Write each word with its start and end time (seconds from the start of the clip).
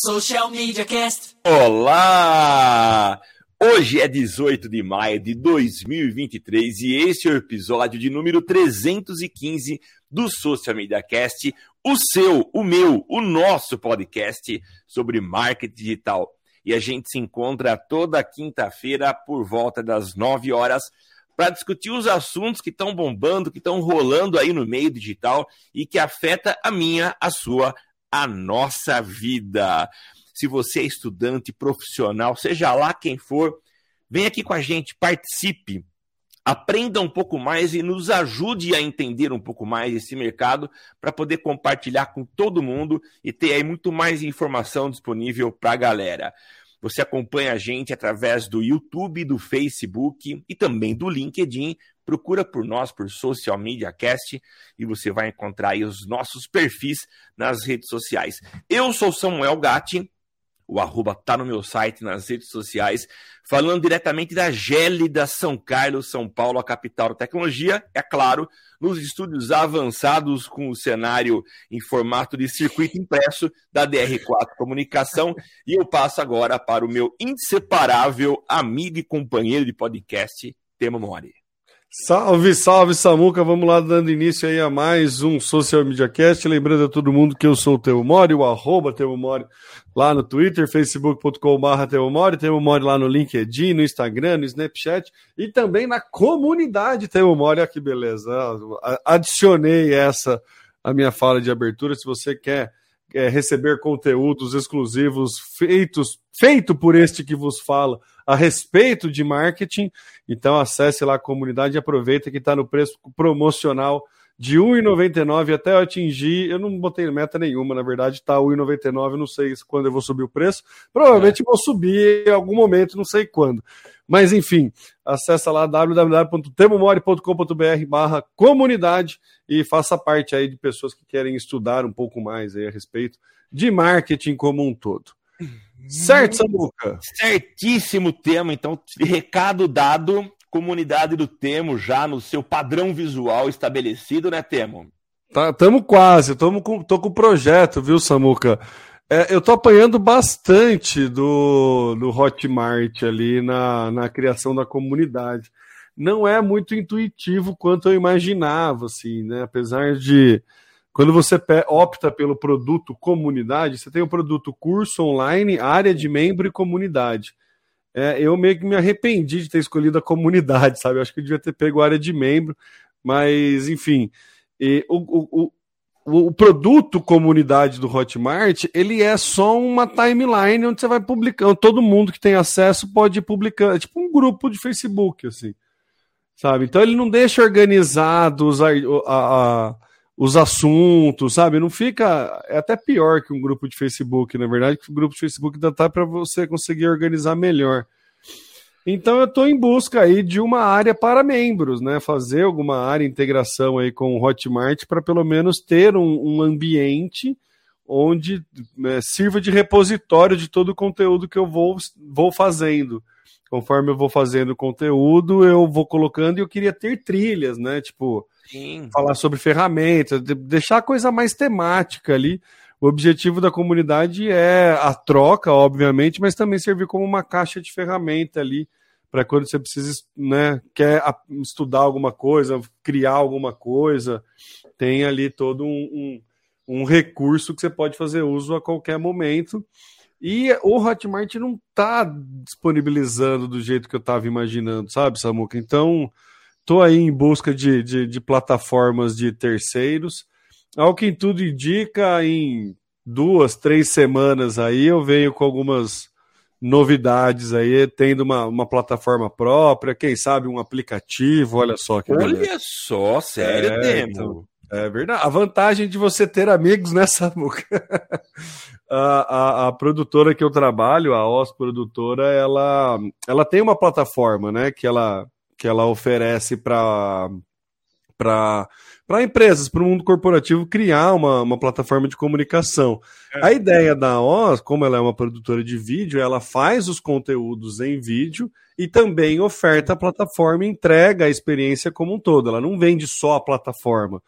Social 0.00 0.48
Media 0.48 0.84
Cast. 0.84 1.34
Olá! 1.44 3.20
Hoje 3.60 4.00
é 4.00 4.06
18 4.06 4.68
de 4.68 4.80
maio 4.80 5.18
de 5.18 5.34
2023 5.34 6.82
e 6.82 6.94
este 7.08 7.26
é 7.26 7.32
o 7.32 7.36
episódio 7.38 7.98
de 7.98 8.08
número 8.08 8.40
315 8.40 9.80
do 10.08 10.30
Social 10.30 10.76
Media 10.76 11.02
Cast, 11.02 11.52
o 11.84 11.96
seu, 12.12 12.48
o 12.54 12.62
meu, 12.62 13.04
o 13.08 13.20
nosso 13.20 13.76
podcast 13.76 14.62
sobre 14.86 15.20
marketing 15.20 15.74
digital. 15.74 16.32
E 16.64 16.72
a 16.72 16.78
gente 16.78 17.10
se 17.10 17.18
encontra 17.18 17.76
toda 17.76 18.22
quinta-feira 18.22 19.12
por 19.12 19.44
volta 19.44 19.82
das 19.82 20.14
9 20.14 20.52
horas 20.52 20.84
para 21.36 21.50
discutir 21.50 21.90
os 21.90 22.06
assuntos 22.06 22.60
que 22.60 22.70
estão 22.70 22.94
bombando, 22.94 23.50
que 23.50 23.58
estão 23.58 23.80
rolando 23.80 24.38
aí 24.38 24.52
no 24.52 24.64
meio 24.64 24.90
digital 24.92 25.48
e 25.74 25.84
que 25.84 25.98
afeta 25.98 26.56
a 26.64 26.70
minha, 26.70 27.16
a 27.20 27.30
sua, 27.30 27.74
a 28.10 28.26
nossa 28.26 29.00
vida. 29.00 29.88
Se 30.34 30.46
você 30.46 30.80
é 30.80 30.84
estudante, 30.84 31.52
profissional, 31.52 32.36
seja 32.36 32.74
lá 32.74 32.94
quem 32.94 33.18
for, 33.18 33.58
vem 34.10 34.26
aqui 34.26 34.42
com 34.42 34.52
a 34.52 34.60
gente, 34.60 34.94
participe, 34.98 35.84
aprenda 36.44 37.00
um 37.00 37.08
pouco 37.08 37.38
mais 37.38 37.74
e 37.74 37.82
nos 37.82 38.08
ajude 38.08 38.74
a 38.74 38.80
entender 38.80 39.32
um 39.32 39.40
pouco 39.40 39.66
mais 39.66 39.94
esse 39.94 40.16
mercado 40.16 40.70
para 41.00 41.12
poder 41.12 41.38
compartilhar 41.38 42.06
com 42.06 42.24
todo 42.24 42.62
mundo 42.62 43.02
e 43.22 43.32
ter 43.32 43.52
aí 43.52 43.62
muito 43.62 43.92
mais 43.92 44.22
informação 44.22 44.90
disponível 44.90 45.52
para 45.52 45.72
a 45.72 45.76
galera. 45.76 46.34
Você 46.80 47.02
acompanha 47.02 47.52
a 47.52 47.58
gente 47.58 47.92
através 47.92 48.48
do 48.48 48.62
YouTube, 48.62 49.24
do 49.24 49.38
Facebook 49.38 50.44
e 50.48 50.54
também 50.54 50.94
do 50.94 51.08
LinkedIn. 51.08 51.76
Procura 52.04 52.44
por 52.44 52.64
nós 52.64 52.92
por 52.92 53.10
Social 53.10 53.58
Media 53.58 53.92
Cast 53.92 54.40
e 54.78 54.86
você 54.86 55.10
vai 55.10 55.28
encontrar 55.28 55.70
aí 55.70 55.84
os 55.84 56.06
nossos 56.06 56.46
perfis 56.46 56.98
nas 57.36 57.66
redes 57.66 57.88
sociais. 57.88 58.36
Eu 58.68 58.92
sou 58.92 59.12
Samuel 59.12 59.56
Gatti, 59.56 60.10
o 60.68 60.78
arroba 60.78 61.14
tá 61.14 61.36
no 61.36 61.46
meu 61.46 61.62
site, 61.62 62.04
nas 62.04 62.28
redes 62.28 62.50
sociais, 62.50 63.08
falando 63.48 63.82
diretamente 63.82 64.34
da 64.34 64.50
gélida 64.50 65.26
São 65.26 65.56
Carlos, 65.56 66.10
São 66.10 66.28
Paulo, 66.28 66.58
a 66.58 66.64
capital 66.64 67.08
da 67.08 67.14
tecnologia, 67.14 67.82
é 67.94 68.02
claro, 68.02 68.46
nos 68.78 68.98
estúdios 68.98 69.50
avançados 69.50 70.46
com 70.46 70.68
o 70.68 70.76
cenário 70.76 71.42
em 71.70 71.80
formato 71.80 72.36
de 72.36 72.46
circuito 72.48 72.98
impresso 72.98 73.50
da 73.72 73.86
DR4 73.86 74.56
Comunicação, 74.58 75.34
e 75.66 75.72
eu 75.80 75.86
passo 75.86 76.20
agora 76.20 76.58
para 76.58 76.84
o 76.84 76.88
meu 76.88 77.16
inseparável 77.18 78.44
amigo 78.46 78.98
e 78.98 79.02
companheiro 79.02 79.64
de 79.64 79.72
podcast, 79.72 80.54
Temo 80.78 81.00
Mori. 81.00 81.47
Salve, 81.90 82.54
salve 82.54 82.94
Samuca, 82.94 83.42
vamos 83.42 83.66
lá 83.66 83.80
dando 83.80 84.10
início 84.10 84.46
aí 84.46 84.60
a 84.60 84.68
mais 84.68 85.22
um 85.22 85.40
Social 85.40 85.82
Media 85.86 86.06
Cast, 86.06 86.46
lembrando 86.46 86.84
a 86.84 86.88
todo 86.88 87.10
mundo 87.10 87.34
que 87.34 87.46
eu 87.46 87.56
sou 87.56 87.76
o 87.76 87.78
Temo 87.78 88.04
Mori, 88.04 88.34
o 88.34 88.44
arroba 88.44 88.92
Temo 88.92 89.16
Mori 89.16 89.46
lá 89.96 90.12
no 90.12 90.22
Twitter, 90.22 90.68
facebook.com.br 90.68 91.86
Temo 91.88 92.10
Mori, 92.10 92.36
Temo 92.36 92.60
Mori 92.60 92.84
lá 92.84 92.98
no 92.98 93.08
LinkedIn, 93.08 93.72
no 93.72 93.82
Instagram, 93.82 94.36
no 94.36 94.44
Snapchat 94.44 95.10
e 95.36 95.50
também 95.50 95.86
na 95.86 95.98
comunidade 95.98 97.08
Temo 97.08 97.34
Mori, 97.34 97.60
olha 97.60 97.66
que 97.66 97.80
beleza, 97.80 98.30
adicionei 99.02 99.94
essa 99.94 100.42
a 100.84 100.92
minha 100.92 101.10
fala 101.10 101.40
de 101.40 101.50
abertura, 101.50 101.94
se 101.94 102.04
você 102.04 102.36
quer 102.36 102.70
é, 103.14 103.30
receber 103.30 103.80
conteúdos 103.80 104.52
exclusivos 104.52 105.38
feitos 105.56 106.18
feito 106.38 106.74
por 106.74 106.94
este 106.94 107.24
que 107.24 107.34
vos 107.34 107.58
fala 107.58 107.98
a 108.28 108.36
respeito 108.36 109.10
de 109.10 109.24
marketing. 109.24 109.90
Então 110.28 110.60
acesse 110.60 111.02
lá 111.02 111.14
a 111.14 111.18
comunidade 111.18 111.76
e 111.76 111.78
aproveita 111.78 112.30
que 112.30 112.36
está 112.36 112.54
no 112.54 112.68
preço 112.68 112.92
promocional 113.16 114.04
de 114.38 114.58
R$ 114.58 114.82
1,99 114.82 115.54
até 115.54 115.72
eu 115.72 115.78
atingir. 115.78 116.50
Eu 116.50 116.58
não 116.58 116.78
botei 116.78 117.10
meta 117.10 117.38
nenhuma, 117.38 117.74
na 117.74 117.82
verdade, 117.82 118.16
está 118.16 118.34
R$ 118.34 118.44
1,99. 118.44 119.16
Não 119.16 119.26
sei 119.26 119.54
quando 119.66 119.86
eu 119.86 119.92
vou 119.92 120.02
subir 120.02 120.24
o 120.24 120.28
preço. 120.28 120.62
Provavelmente 120.92 121.40
é. 121.40 121.44
vou 121.44 121.56
subir 121.56 122.28
em 122.28 122.30
algum 122.30 122.54
momento, 122.54 122.98
não 122.98 123.04
sei 123.04 123.24
quando. 123.24 123.64
Mas 124.06 124.30
enfim, 124.30 124.70
acessa 125.06 125.50
lá 125.50 125.64
www.temomore.com.br 125.64 127.86
barra 127.88 128.22
comunidade 128.36 129.18
e 129.48 129.64
faça 129.64 129.96
parte 129.96 130.36
aí 130.36 130.48
de 130.48 130.58
pessoas 130.58 130.92
que 130.92 131.06
querem 131.06 131.34
estudar 131.34 131.86
um 131.86 131.92
pouco 131.92 132.20
mais 132.20 132.54
aí 132.54 132.66
a 132.66 132.70
respeito 132.70 133.18
de 133.50 133.70
marketing 133.70 134.36
como 134.36 134.62
um 134.62 134.74
todo. 134.74 135.16
Certo, 135.88 136.36
Samuca? 136.36 136.98
Certíssimo 137.00 138.12
tema, 138.12 138.52
então, 138.52 138.78
recado 139.00 139.66
dado, 139.66 140.30
comunidade 140.50 141.16
do 141.16 141.26
Temo 141.26 141.78
já 141.78 142.06
no 142.06 142.20
seu 142.20 142.42
padrão 142.42 142.92
visual 142.92 143.48
estabelecido, 143.48 144.30
né, 144.30 144.42
Temo? 144.42 144.90
Tá, 145.32 145.52
tamo 145.52 145.82
quase, 145.82 146.34
tamo 146.34 146.62
com, 146.62 146.82
tô 146.82 146.98
com 146.98 147.08
o 147.08 147.14
projeto, 147.14 147.82
viu, 147.82 147.98
Samuca? 147.98 148.58
É, 149.10 149.34
eu 149.34 149.40
tô 149.40 149.52
apanhando 149.52 149.98
bastante 149.98 151.08
do, 151.08 151.94
do 151.94 152.10
Hotmart 152.10 153.02
ali 153.02 153.40
na, 153.40 153.90
na 153.90 154.08
criação 154.08 154.54
da 154.54 154.66
comunidade. 154.66 155.50
Não 155.96 156.28
é 156.28 156.40
muito 156.42 156.74
intuitivo 156.74 157.56
quanto 157.56 157.88
eu 157.88 157.94
imaginava, 157.94 158.86
assim, 158.86 159.22
né? 159.22 159.42
Apesar 159.42 159.96
de 159.96 160.42
quando 160.98 161.12
você 161.12 161.40
opta 161.68 162.10
pelo 162.10 162.34
produto 162.34 162.92
comunidade, 162.92 163.78
você 163.78 163.88
tem 163.88 164.02
o 164.02 164.08
produto 164.08 164.52
curso 164.52 165.04
online, 165.04 165.56
área 165.56 165.94
de 165.94 166.08
membro 166.08 166.48
e 166.48 166.50
comunidade. 166.50 167.36
É, 167.94 168.20
eu 168.20 168.36
meio 168.36 168.58
que 168.58 168.66
me 168.66 168.74
arrependi 168.74 169.44
de 169.44 169.48
ter 169.48 169.60
escolhido 169.60 169.98
a 169.98 170.02
comunidade, 170.02 170.80
sabe? 170.82 170.98
Eu 170.98 171.02
acho 171.02 171.14
que 171.14 171.20
eu 171.20 171.22
devia 171.22 171.38
ter 171.38 171.52
pego 171.52 171.80
a 171.80 171.84
área 171.84 172.00
de 172.00 172.12
membro, 172.12 172.56
mas 173.00 173.68
enfim. 173.68 174.10
E 174.58 174.84
o, 174.88 175.44
o, 175.44 175.52
o 176.04 176.32
produto 176.32 177.00
comunidade 177.00 177.78
do 177.78 177.86
Hotmart, 177.86 178.64
ele 178.74 179.00
é 179.00 179.16
só 179.16 179.56
uma 179.56 179.86
timeline 179.86 180.66
onde 180.66 180.80
você 180.80 180.88
vai 180.88 180.98
publicando. 180.98 181.54
Todo 181.54 181.80
mundo 181.80 182.10
que 182.10 182.18
tem 182.18 182.34
acesso 182.34 182.92
pode 182.92 183.20
ir 183.20 183.22
publicando. 183.22 183.76
É 183.76 183.78
tipo 183.78 184.00
um 184.00 184.10
grupo 184.10 184.50
de 184.50 184.58
Facebook, 184.58 185.28
assim. 185.28 185.54
Sabe? 186.34 186.64
Então 186.64 186.82
ele 186.82 186.96
não 186.96 187.08
deixa 187.08 187.40
organizados 187.40 188.60
a, 188.60 188.70
a, 188.70 188.72
a, 189.06 189.76
os 190.18 190.36
assuntos, 190.36 191.34
sabe? 191.34 191.60
Não 191.60 191.70
fica. 191.70 192.44
É 192.48 192.58
até 192.58 192.76
pior 192.76 193.22
que 193.22 193.32
um 193.32 193.40
grupo 193.40 193.68
de 193.68 193.76
Facebook, 193.76 194.36
na 194.36 194.48
verdade, 194.48 194.76
que 194.76 194.90
o 194.90 194.94
grupo 194.94 195.14
de 195.14 195.20
Facebook 195.20 195.56
ainda 195.56 195.70
tá 195.70 195.88
para 195.88 196.04
você 196.04 196.44
conseguir 196.44 196.88
organizar 196.88 197.36
melhor. 197.36 197.86
Então 198.84 199.18
eu 199.18 199.26
estou 199.26 199.46
em 199.46 199.56
busca 199.56 200.00
aí 200.00 200.22
de 200.24 200.40
uma 200.40 200.60
área 200.60 200.92
para 200.92 201.22
membros, 201.22 201.80
né? 201.80 202.00
Fazer 202.00 202.42
alguma 202.42 202.78
área 202.78 203.06
integração 203.06 203.78
aí 203.78 203.92
com 203.92 204.16
o 204.16 204.24
Hotmart 204.24 204.86
para 204.88 205.00
pelo 205.00 205.22
menos 205.22 205.60
ter 205.60 205.96
um, 205.96 206.20
um 206.20 206.42
ambiente 206.42 207.38
onde 207.86 208.44
né, 208.76 209.00
sirva 209.00 209.40
de 209.40 209.50
repositório 209.50 210.36
de 210.36 210.48
todo 210.48 210.70
o 210.70 210.74
conteúdo 210.74 211.28
que 211.28 211.38
eu 211.38 211.46
vou, 211.46 211.76
vou 211.96 212.32
fazendo. 212.32 213.02
Conforme 213.50 213.90
eu 213.90 213.96
vou 213.96 214.08
fazendo 214.08 214.54
conteúdo, 214.54 215.44
eu 215.44 215.66
vou 215.66 215.86
colocando 215.86 216.38
e 216.38 216.40
eu 216.40 216.48
queria 216.48 216.72
ter 216.72 217.02
trilhas, 217.02 217.56
né? 217.58 217.80
Tipo, 217.80 218.26
Sim. 218.46 218.88
falar 218.92 219.14
sobre 219.14 219.38
ferramentas, 219.38 220.20
deixar 220.22 220.78
a 220.78 220.82
coisa 220.82 221.10
mais 221.10 221.32
temática 221.32 222.14
ali. 222.14 222.40
O 222.80 222.86
objetivo 222.86 223.40
da 223.40 223.50
comunidade 223.50 224.30
é 224.30 224.70
a 224.80 224.94
troca, 224.94 225.52
obviamente, 225.52 226.20
mas 226.20 226.34
também 226.34 226.58
servir 226.58 226.86
como 226.86 227.04
uma 227.04 227.24
caixa 227.24 227.60
de 227.60 227.72
ferramenta 227.72 228.40
ali 228.40 228.68
para 229.10 229.24
quando 229.24 229.48
você 229.48 229.58
precisa, 229.58 229.92
né, 230.16 230.60
quer 230.74 231.02
estudar 231.42 231.80
alguma 231.80 232.12
coisa, 232.12 232.60
criar 232.82 233.12
alguma 233.12 233.52
coisa, 233.52 234.22
tem 234.76 235.04
ali 235.04 235.30
todo 235.30 235.64
um, 235.64 236.20
um, 236.68 236.80
um 236.80 236.84
recurso 236.84 237.54
que 237.54 237.60
você 237.60 237.70
pode 237.70 237.96
fazer 237.96 238.22
uso 238.22 238.54
a 238.54 238.60
qualquer 238.60 238.98
momento. 238.98 239.64
E 240.20 240.52
o 240.62 240.78
Hotmart 240.78 241.34
não 241.36 241.60
está 241.70 242.04
disponibilizando 242.44 243.46
do 243.46 243.60
jeito 243.60 243.88
que 243.88 243.94
eu 243.94 244.00
estava 244.00 244.26
imaginando, 244.26 244.90
sabe, 244.90 245.20
Samuca? 245.20 245.56
Então, 245.56 246.10
estou 246.60 246.82
aí 246.82 246.96
em 246.96 247.12
busca 247.12 247.54
de, 247.54 247.82
de, 247.82 248.06
de, 248.06 248.20
plataformas 248.20 249.16
de 249.16 249.30
terceiros. 249.30 250.26
Ao 250.76 250.94
que 250.94 251.12
tudo 251.12 251.44
indica, 251.44 252.24
em 252.24 252.76
duas, 253.06 253.56
três 253.56 253.90
semanas 253.90 254.58
aí 254.58 254.84
eu 254.84 255.02
venho 255.02 255.32
com 255.32 255.44
algumas 255.44 256.08
novidades 256.60 257.54
aí, 257.54 257.86
tendo 257.86 258.22
uma, 258.22 258.44
uma 258.46 258.68
plataforma 258.68 259.30
própria, 259.30 259.94
quem 259.94 260.16
sabe 260.16 260.48
um 260.48 260.58
aplicativo, 260.58 261.58
olha 261.58 261.76
só 261.76 262.02
que 262.02 262.12
Olha 262.12 262.34
beleza. 262.34 262.58
só, 262.60 263.20
sério, 263.20 263.70
é, 263.70 263.80
Demo. 263.80 264.10
Então, 264.10 264.44
é 264.70 264.88
verdade. 264.90 265.22
A 265.24 265.28
vantagem 265.28 265.88
de 265.88 265.96
você 265.96 266.26
ter 266.26 266.48
amigos 266.48 266.92
nessa 266.92 267.32
a, 268.90 269.66
a, 269.66 269.68
a, 269.68 269.72
produtora 269.72 270.34
que 270.34 270.42
eu 270.42 270.50
trabalho, 270.50 271.14
a 271.14 271.28
OS 271.28 271.52
Produtora, 271.52 272.26
ela, 272.26 272.98
ela 273.26 273.44
tem 273.44 273.60
uma 273.60 273.78
plataforma, 273.78 274.50
né, 274.50 274.70
que 274.70 274.86
ela, 274.86 275.26
que 275.56 275.68
ela 275.68 275.86
oferece 275.86 276.56
para 276.56 277.30
para 278.18 279.22
empresas, 279.22 279.68
para 279.68 279.80
o 279.80 279.86
mundo 279.86 280.02
corporativo 280.02 280.66
criar 280.66 281.14
uma, 281.14 281.42
uma 281.42 281.58
plataforma 281.58 282.08
de 282.08 282.16
comunicação. 282.16 283.00
É. 283.32 283.46
A 283.46 283.52
ideia 283.52 283.94
da 283.94 284.20
OZ, 284.20 284.60
como 284.60 284.84
ela 284.84 284.96
é 284.96 285.00
uma 285.00 285.14
produtora 285.14 285.62
de 285.62 285.78
vídeo, 285.78 286.20
ela 286.20 286.40
faz 286.40 286.88
os 286.88 286.98
conteúdos 286.98 287.78
em 287.78 288.00
vídeo 288.00 288.50
e 288.76 288.88
também 288.88 289.40
oferta 289.40 289.92
a 289.92 289.96
plataforma 289.96 290.64
e 290.64 290.68
entrega 290.68 291.26
a 291.26 291.30
experiência 291.30 291.92
como 291.92 292.12
um 292.12 292.18
todo. 292.18 292.48
Ela 292.48 292.60
não 292.60 292.76
vende 292.76 293.06
só 293.06 293.34
a 293.34 293.40
plataforma. 293.40 294.20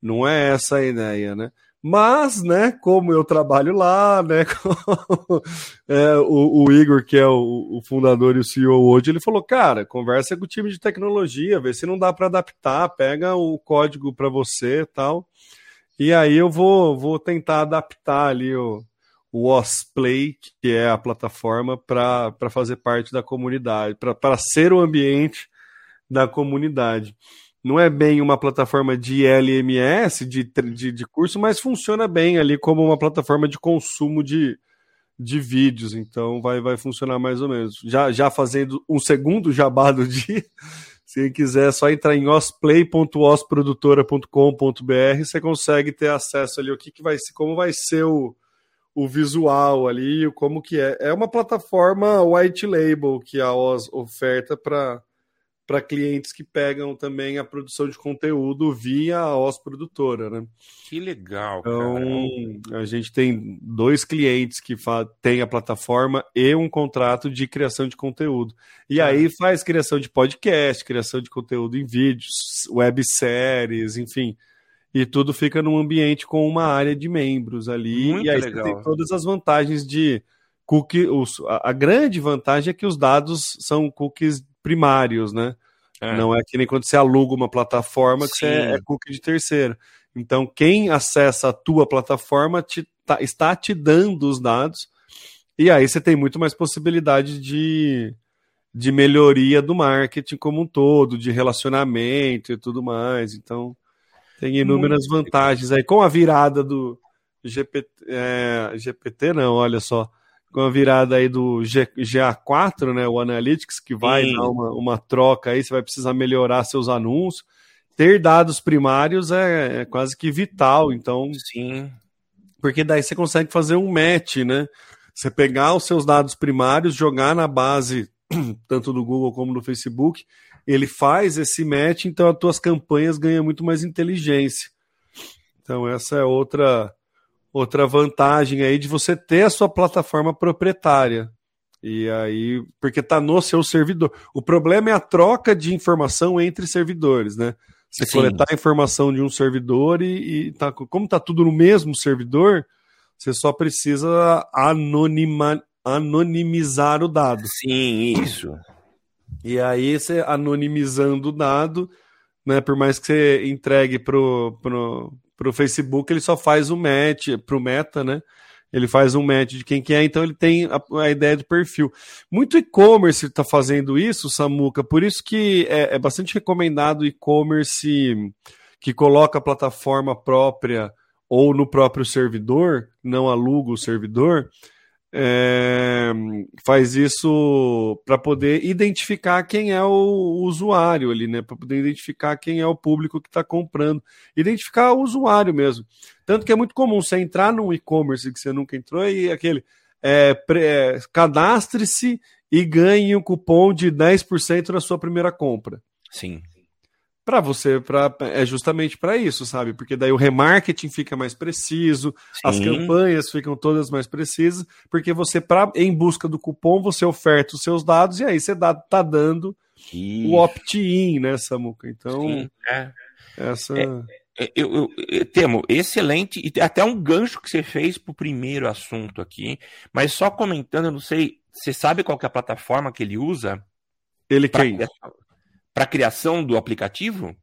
Não 0.00 0.28
é 0.28 0.50
essa 0.50 0.76
a 0.76 0.84
ideia, 0.84 1.34
né? 1.34 1.50
Mas, 1.82 2.42
né, 2.42 2.72
como 2.72 3.12
eu 3.12 3.24
trabalho 3.24 3.72
lá, 3.72 4.20
né, 4.22 4.44
é, 5.86 6.16
o, 6.16 6.64
o, 6.64 6.72
Igor, 6.72 7.04
que 7.04 7.16
é 7.16 7.26
o, 7.26 7.78
o, 7.78 7.80
fundador 7.86 8.34
e 8.36 8.40
o 8.40 8.44
CEO 8.44 8.82
hoje, 8.82 9.10
ele 9.10 9.20
falou, 9.20 9.42
cara, 9.42 9.86
conversa 9.86 10.36
com 10.36 10.44
o 10.44 10.48
time 10.48 10.70
de 10.70 10.80
tecnologia, 10.80 11.60
vê 11.60 11.72
se 11.72 11.86
não 11.86 11.96
dá 11.96 12.12
para 12.12 12.26
adaptar, 12.26 12.88
pega 12.90 13.36
o 13.36 13.58
código 13.60 14.12
para 14.12 14.28
você 14.28 14.84
tal. 14.92 15.28
E 15.98 16.12
aí 16.12 16.36
eu 16.36 16.50
vou, 16.50 16.98
vou 16.98 17.18
tentar 17.18 17.62
adaptar 17.62 18.28
ali 18.28 18.54
o, 18.56 18.82
o 19.32 19.48
Osplay, 19.48 20.36
que 20.60 20.72
é 20.72 20.90
a 20.90 20.98
plataforma, 20.98 21.76
para 21.78 22.50
fazer 22.50 22.76
parte 22.76 23.12
da 23.12 23.22
comunidade, 23.22 23.96
para 23.96 24.36
ser 24.36 24.72
o 24.72 24.80
ambiente 24.80 25.48
da 26.10 26.26
comunidade 26.26 27.14
não 27.62 27.78
é 27.78 27.90
bem 27.90 28.20
uma 28.20 28.38
plataforma 28.38 28.96
de 28.96 29.26
LMS, 29.26 30.24
de, 30.24 30.44
de, 30.44 30.92
de, 30.92 31.06
curso, 31.06 31.38
mas 31.38 31.60
funciona 31.60 32.06
bem 32.06 32.38
ali 32.38 32.58
como 32.58 32.84
uma 32.84 32.98
plataforma 32.98 33.48
de 33.48 33.58
consumo 33.58 34.22
de, 34.22 34.58
de 35.18 35.40
vídeos. 35.40 35.94
Então 35.94 36.40
vai, 36.40 36.60
vai 36.60 36.76
funcionar 36.76 37.18
mais 37.18 37.42
ou 37.42 37.48
menos. 37.48 37.80
Já, 37.84 38.12
já 38.12 38.30
fazendo 38.30 38.82
um 38.88 38.98
segundo 38.98 39.52
jabá 39.52 39.90
do 39.90 40.06
dia, 40.10 40.44
se 41.04 41.30
quiser, 41.30 41.68
é 41.68 41.72
só 41.72 41.90
entrar 41.90 42.14
em 42.14 42.28
osplay.osprodutora.com.br, 42.28 45.24
você 45.24 45.40
consegue 45.40 45.90
ter 45.90 46.10
acesso 46.10 46.60
ali 46.60 46.70
o 46.70 46.76
que, 46.76 46.92
que 46.92 47.02
vai 47.02 47.18
ser, 47.18 47.32
como 47.32 47.56
vai 47.56 47.72
ser 47.72 48.04
o, 48.04 48.36
o 48.94 49.08
visual 49.08 49.88
ali, 49.88 50.30
como 50.32 50.60
que 50.60 50.78
é. 50.78 50.98
É 51.00 51.10
uma 51.12 51.26
plataforma 51.26 52.22
white 52.22 52.66
label 52.66 53.18
que 53.20 53.40
a 53.40 53.54
OS 53.54 53.88
oferta 53.92 54.54
para 54.56 55.02
para 55.68 55.82
clientes 55.82 56.32
que 56.32 56.42
pegam 56.42 56.96
também 56.96 57.36
a 57.36 57.44
produção 57.44 57.86
de 57.86 57.98
conteúdo 57.98 58.72
via 58.72 59.18
a 59.18 59.36
OS 59.36 59.58
produtora, 59.58 60.30
né? 60.30 60.46
Que 60.88 60.98
legal, 60.98 61.60
então, 61.60 61.94
cara. 62.66 62.80
a 62.80 62.86
gente 62.86 63.12
tem 63.12 63.58
dois 63.60 64.02
clientes 64.02 64.60
que 64.60 64.74
têm 65.20 65.42
a 65.42 65.46
plataforma 65.46 66.24
e 66.34 66.54
um 66.54 66.70
contrato 66.70 67.28
de 67.28 67.46
criação 67.46 67.86
de 67.86 67.98
conteúdo. 67.98 68.54
E 68.88 68.98
ah. 68.98 69.08
aí 69.08 69.28
faz 69.28 69.62
criação 69.62 70.00
de 70.00 70.08
podcast, 70.08 70.82
criação 70.82 71.20
de 71.20 71.28
conteúdo 71.28 71.76
em 71.76 71.84
vídeos, 71.84 72.66
webséries, 72.70 73.98
enfim. 73.98 74.38
E 74.94 75.04
tudo 75.04 75.34
fica 75.34 75.60
num 75.60 75.76
ambiente 75.76 76.26
com 76.26 76.48
uma 76.48 76.64
área 76.64 76.96
de 76.96 77.10
membros 77.10 77.68
ali. 77.68 78.10
Muito 78.10 78.24
e 78.24 78.30
aí 78.30 78.40
legal. 78.40 78.64
você 78.64 78.72
tem 78.72 78.82
todas 78.82 79.12
as 79.12 79.22
vantagens 79.22 79.86
de 79.86 80.22
cookie. 80.64 81.06
Os, 81.06 81.40
a, 81.40 81.68
a 81.68 81.72
grande 81.74 82.18
vantagem 82.20 82.70
é 82.70 82.74
que 82.74 82.86
os 82.86 82.96
dados 82.96 83.54
são 83.60 83.90
cookies 83.90 84.42
primários, 84.68 85.32
né? 85.32 85.56
É. 86.00 86.16
Não 86.16 86.34
é 86.34 86.42
que 86.46 86.58
nem 86.58 86.66
quando 86.66 86.84
você 86.84 86.96
aluga 86.96 87.34
uma 87.34 87.50
plataforma 87.50 88.26
que 88.26 88.36
você 88.36 88.46
é, 88.46 88.74
é 88.74 88.78
cookie 88.84 89.12
de 89.12 89.20
terceiro. 89.20 89.76
Então, 90.14 90.46
quem 90.46 90.90
acessa 90.90 91.48
a 91.48 91.52
tua 91.52 91.88
plataforma 91.88 92.62
te, 92.62 92.86
tá, 93.06 93.18
está 93.20 93.56
te 93.56 93.72
dando 93.72 94.28
os 94.28 94.40
dados, 94.40 94.88
e 95.58 95.70
aí 95.70 95.88
você 95.88 96.00
tem 96.00 96.14
muito 96.14 96.38
mais 96.38 96.54
possibilidade 96.54 97.40
de, 97.40 98.14
de 98.74 98.92
melhoria 98.92 99.62
do 99.62 99.74
marketing 99.74 100.36
como 100.36 100.60
um 100.60 100.66
todo, 100.66 101.16
de 101.16 101.30
relacionamento 101.30 102.52
e 102.52 102.58
tudo 102.58 102.82
mais. 102.82 103.34
Então, 103.34 103.74
tem 104.38 104.58
inúmeras 104.58 105.06
muito 105.08 105.24
vantagens 105.24 105.72
aí. 105.72 105.82
Com 105.82 106.00
a 106.00 106.08
virada 106.08 106.62
do 106.62 106.98
GPT, 107.42 107.88
é, 108.06 108.72
GPT 108.76 109.32
não, 109.32 109.54
olha 109.54 109.80
só, 109.80 110.08
com 110.52 110.60
a 110.60 110.70
virada 110.70 111.16
aí 111.16 111.28
do 111.28 111.64
G, 111.64 111.86
GA4, 111.96 112.94
né, 112.94 113.06
o 113.06 113.20
Analytics, 113.20 113.80
que 113.80 113.94
vai 113.94 114.24
Sim. 114.24 114.34
dar 114.34 114.48
uma, 114.48 114.70
uma 114.70 114.98
troca 114.98 115.50
aí, 115.50 115.62
você 115.62 115.72
vai 115.72 115.82
precisar 115.82 116.14
melhorar 116.14 116.64
seus 116.64 116.88
anúncios. 116.88 117.44
Ter 117.96 118.20
dados 118.20 118.60
primários 118.60 119.30
é, 119.30 119.80
é 119.80 119.84
quase 119.84 120.16
que 120.16 120.30
vital, 120.30 120.92
então. 120.92 121.30
Sim. 121.34 121.90
Porque 122.60 122.84
daí 122.84 123.02
você 123.02 123.14
consegue 123.14 123.52
fazer 123.52 123.76
um 123.76 123.90
match, 123.90 124.38
né? 124.38 124.66
Você 125.14 125.30
pegar 125.30 125.74
os 125.74 125.84
seus 125.84 126.06
dados 126.06 126.34
primários, 126.34 126.94
jogar 126.94 127.34
na 127.34 127.48
base, 127.48 128.08
tanto 128.68 128.92
do 128.92 129.04
Google 129.04 129.32
como 129.32 129.52
do 129.52 129.62
Facebook, 129.62 130.24
ele 130.66 130.86
faz 130.86 131.38
esse 131.38 131.64
match, 131.64 132.04
então 132.04 132.28
as 132.28 132.38
tuas 132.38 132.58
campanhas 132.60 133.18
ganham 133.18 133.42
muito 133.42 133.64
mais 133.64 133.82
inteligência. 133.82 134.70
Então 135.60 135.88
essa 135.88 136.16
é 136.16 136.22
outra 136.22 136.94
outra 137.58 137.86
vantagem 137.86 138.62
aí 138.62 138.78
de 138.78 138.88
você 138.88 139.16
ter 139.16 139.42
a 139.42 139.50
sua 139.50 139.68
plataforma 139.68 140.34
proprietária. 140.34 141.30
E 141.82 142.10
aí, 142.10 142.62
porque 142.80 143.00
está 143.00 143.20
no 143.20 143.40
seu 143.40 143.62
servidor. 143.62 144.12
O 144.34 144.42
problema 144.42 144.90
é 144.90 144.92
a 144.92 145.00
troca 145.00 145.54
de 145.54 145.74
informação 145.74 146.40
entre 146.40 146.66
servidores, 146.66 147.36
né? 147.36 147.54
Você 147.90 148.04
Sim. 148.04 148.18
coletar 148.18 148.46
a 148.50 148.54
informação 148.54 149.12
de 149.12 149.22
um 149.22 149.30
servidor 149.30 150.02
e, 150.02 150.48
e 150.48 150.52
tá, 150.52 150.72
como 150.72 151.04
está 151.04 151.18
tudo 151.18 151.44
no 151.44 151.52
mesmo 151.52 151.96
servidor, 151.96 152.66
você 153.16 153.32
só 153.32 153.52
precisa 153.52 154.46
anonima, 154.52 155.62
anonimizar 155.84 157.02
o 157.02 157.08
dado. 157.08 157.42
Sim, 157.46 158.20
isso. 158.22 158.52
E 159.42 159.58
aí, 159.58 159.98
você 159.98 160.20
anonimizando 160.26 161.28
o 161.28 161.32
dado, 161.32 161.88
né, 162.44 162.60
por 162.60 162.76
mais 162.76 162.98
que 162.98 163.06
você 163.06 163.46
entregue 163.46 163.98
pro, 163.98 164.58
pro, 164.60 165.12
para 165.38 165.48
o 165.48 165.52
Facebook, 165.52 166.12
ele 166.12 166.20
só 166.20 166.36
faz 166.36 166.68
o 166.68 166.76
match, 166.76 167.28
para 167.46 167.56
o 167.56 167.60
meta, 167.60 168.02
né? 168.02 168.20
Ele 168.70 168.88
faz 168.88 169.14
um 169.14 169.22
match 169.22 169.52
de 169.52 169.64
quem 169.64 169.80
que 169.80 169.94
é, 169.94 170.04
então 170.04 170.22
ele 170.22 170.34
tem 170.34 170.66
a, 170.66 170.82
a 171.00 171.10
ideia 171.10 171.36
do 171.36 171.44
perfil. 171.44 171.90
Muito 172.30 172.58
e-commerce 172.58 173.24
está 173.24 173.42
fazendo 173.44 173.96
isso, 173.96 174.28
Samuca, 174.28 174.84
por 174.84 175.02
isso 175.02 175.22
que 175.24 175.66
é, 175.70 175.94
é 175.94 175.98
bastante 175.98 176.34
recomendado 176.34 177.06
e-commerce 177.06 178.14
que 178.80 178.92
coloca 178.92 179.38
a 179.38 179.42
plataforma 179.42 180.14
própria 180.14 180.92
ou 181.30 181.54
no 181.54 181.66
próprio 181.68 182.04
servidor, 182.04 182.88
não 183.02 183.28
aluga 183.28 183.70
o 183.70 183.76
servidor, 183.76 184.48
é, 185.12 186.12
faz 186.64 186.94
isso 186.94 188.00
para 188.04 188.18
poder 188.18 188.64
identificar 188.64 189.42
quem 189.42 189.72
é 189.72 189.82
o 189.82 190.40
usuário 190.42 191.10
ali, 191.10 191.26
né? 191.26 191.40
Para 191.40 191.56
poder 191.56 191.78
identificar 191.78 192.36
quem 192.36 192.60
é 192.60 192.66
o 192.66 192.76
público 192.76 193.20
que 193.20 193.28
está 193.28 193.42
comprando, 193.42 194.02
identificar 194.36 194.92
o 194.92 195.02
usuário 195.02 195.54
mesmo. 195.54 195.86
Tanto 196.26 196.44
que 196.44 196.52
é 196.52 196.56
muito 196.56 196.74
comum 196.74 197.00
você 197.00 197.18
entrar 197.18 197.52
num 197.52 197.72
e-commerce 197.72 198.32
que 198.32 198.38
você 198.38 198.52
nunca 198.52 198.76
entrou 198.76 199.08
e 199.08 199.30
aquele 199.30 199.64
é, 200.02 200.36
é, 200.50 200.98
cadastre-se 201.12 202.20
e 202.50 202.64
ganhe 202.64 203.16
um 203.16 203.22
cupom 203.22 203.72
de 203.72 203.90
10% 203.90 204.68
na 204.70 204.80
sua 204.80 204.98
primeira 204.98 205.32
compra. 205.32 205.82
Sim 206.10 206.42
para 207.28 207.42
você, 207.42 207.78
pra, 207.78 208.10
é 208.20 208.46
justamente 208.46 208.96
para 208.96 209.14
isso, 209.14 209.44
sabe? 209.44 209.74
Porque 209.74 209.96
daí 209.96 210.10
o 210.10 210.16
remarketing 210.16 210.88
fica 210.88 211.14
mais 211.14 211.34
preciso, 211.34 212.14
Sim. 212.32 212.40
as 212.42 212.58
campanhas 212.58 213.30
ficam 213.30 213.54
todas 213.54 213.90
mais 213.90 214.06
precisas, 214.06 214.64
porque 214.88 215.12
você, 215.12 215.38
pra, 215.38 215.70
em 215.74 215.94
busca 215.94 216.26
do 216.26 216.38
cupom, 216.38 216.80
você 216.80 217.04
oferta 217.04 217.54
os 217.54 217.60
seus 217.60 217.84
dados 217.84 218.18
e 218.18 218.24
aí 218.24 218.40
você 218.40 218.54
dá, 218.54 218.72
tá 218.72 219.02
dando 219.02 219.54
o 220.24 220.36
opt-in, 220.36 221.20
né, 221.20 221.36
Samuca? 221.36 221.86
Então, 221.86 222.22
Sim, 222.22 222.50
é. 222.66 222.92
essa. 223.36 223.78
É, 223.78 223.84
é, 224.44 224.52
eu, 224.56 224.74
eu, 224.74 224.90
eu, 225.06 225.26
temo, 225.26 225.62
excelente, 225.68 226.40
e 226.42 226.58
até 226.62 226.82
um 226.82 226.98
gancho 226.98 227.42
que 227.42 227.50
você 227.50 227.62
fez 227.62 227.98
para 227.98 228.12
o 228.12 228.14
primeiro 228.14 228.66
assunto 228.66 229.20
aqui, 229.20 229.58
mas 229.92 230.14
só 230.14 230.30
comentando, 230.30 230.86
eu 230.86 230.92
não 230.92 231.00
sei, 231.00 231.40
você 231.52 231.74
sabe 231.74 232.02
qual 232.02 232.18
é 232.22 232.24
a 232.24 232.30
plataforma 232.30 232.90
que 232.90 233.02
ele 233.02 233.18
usa? 233.18 233.62
Ele 234.30 234.48
quem? 234.48 234.78
Para 235.78 235.84
a 235.84 235.86
criação 235.86 236.42
do 236.42 236.56
aplicativo? 236.56 237.36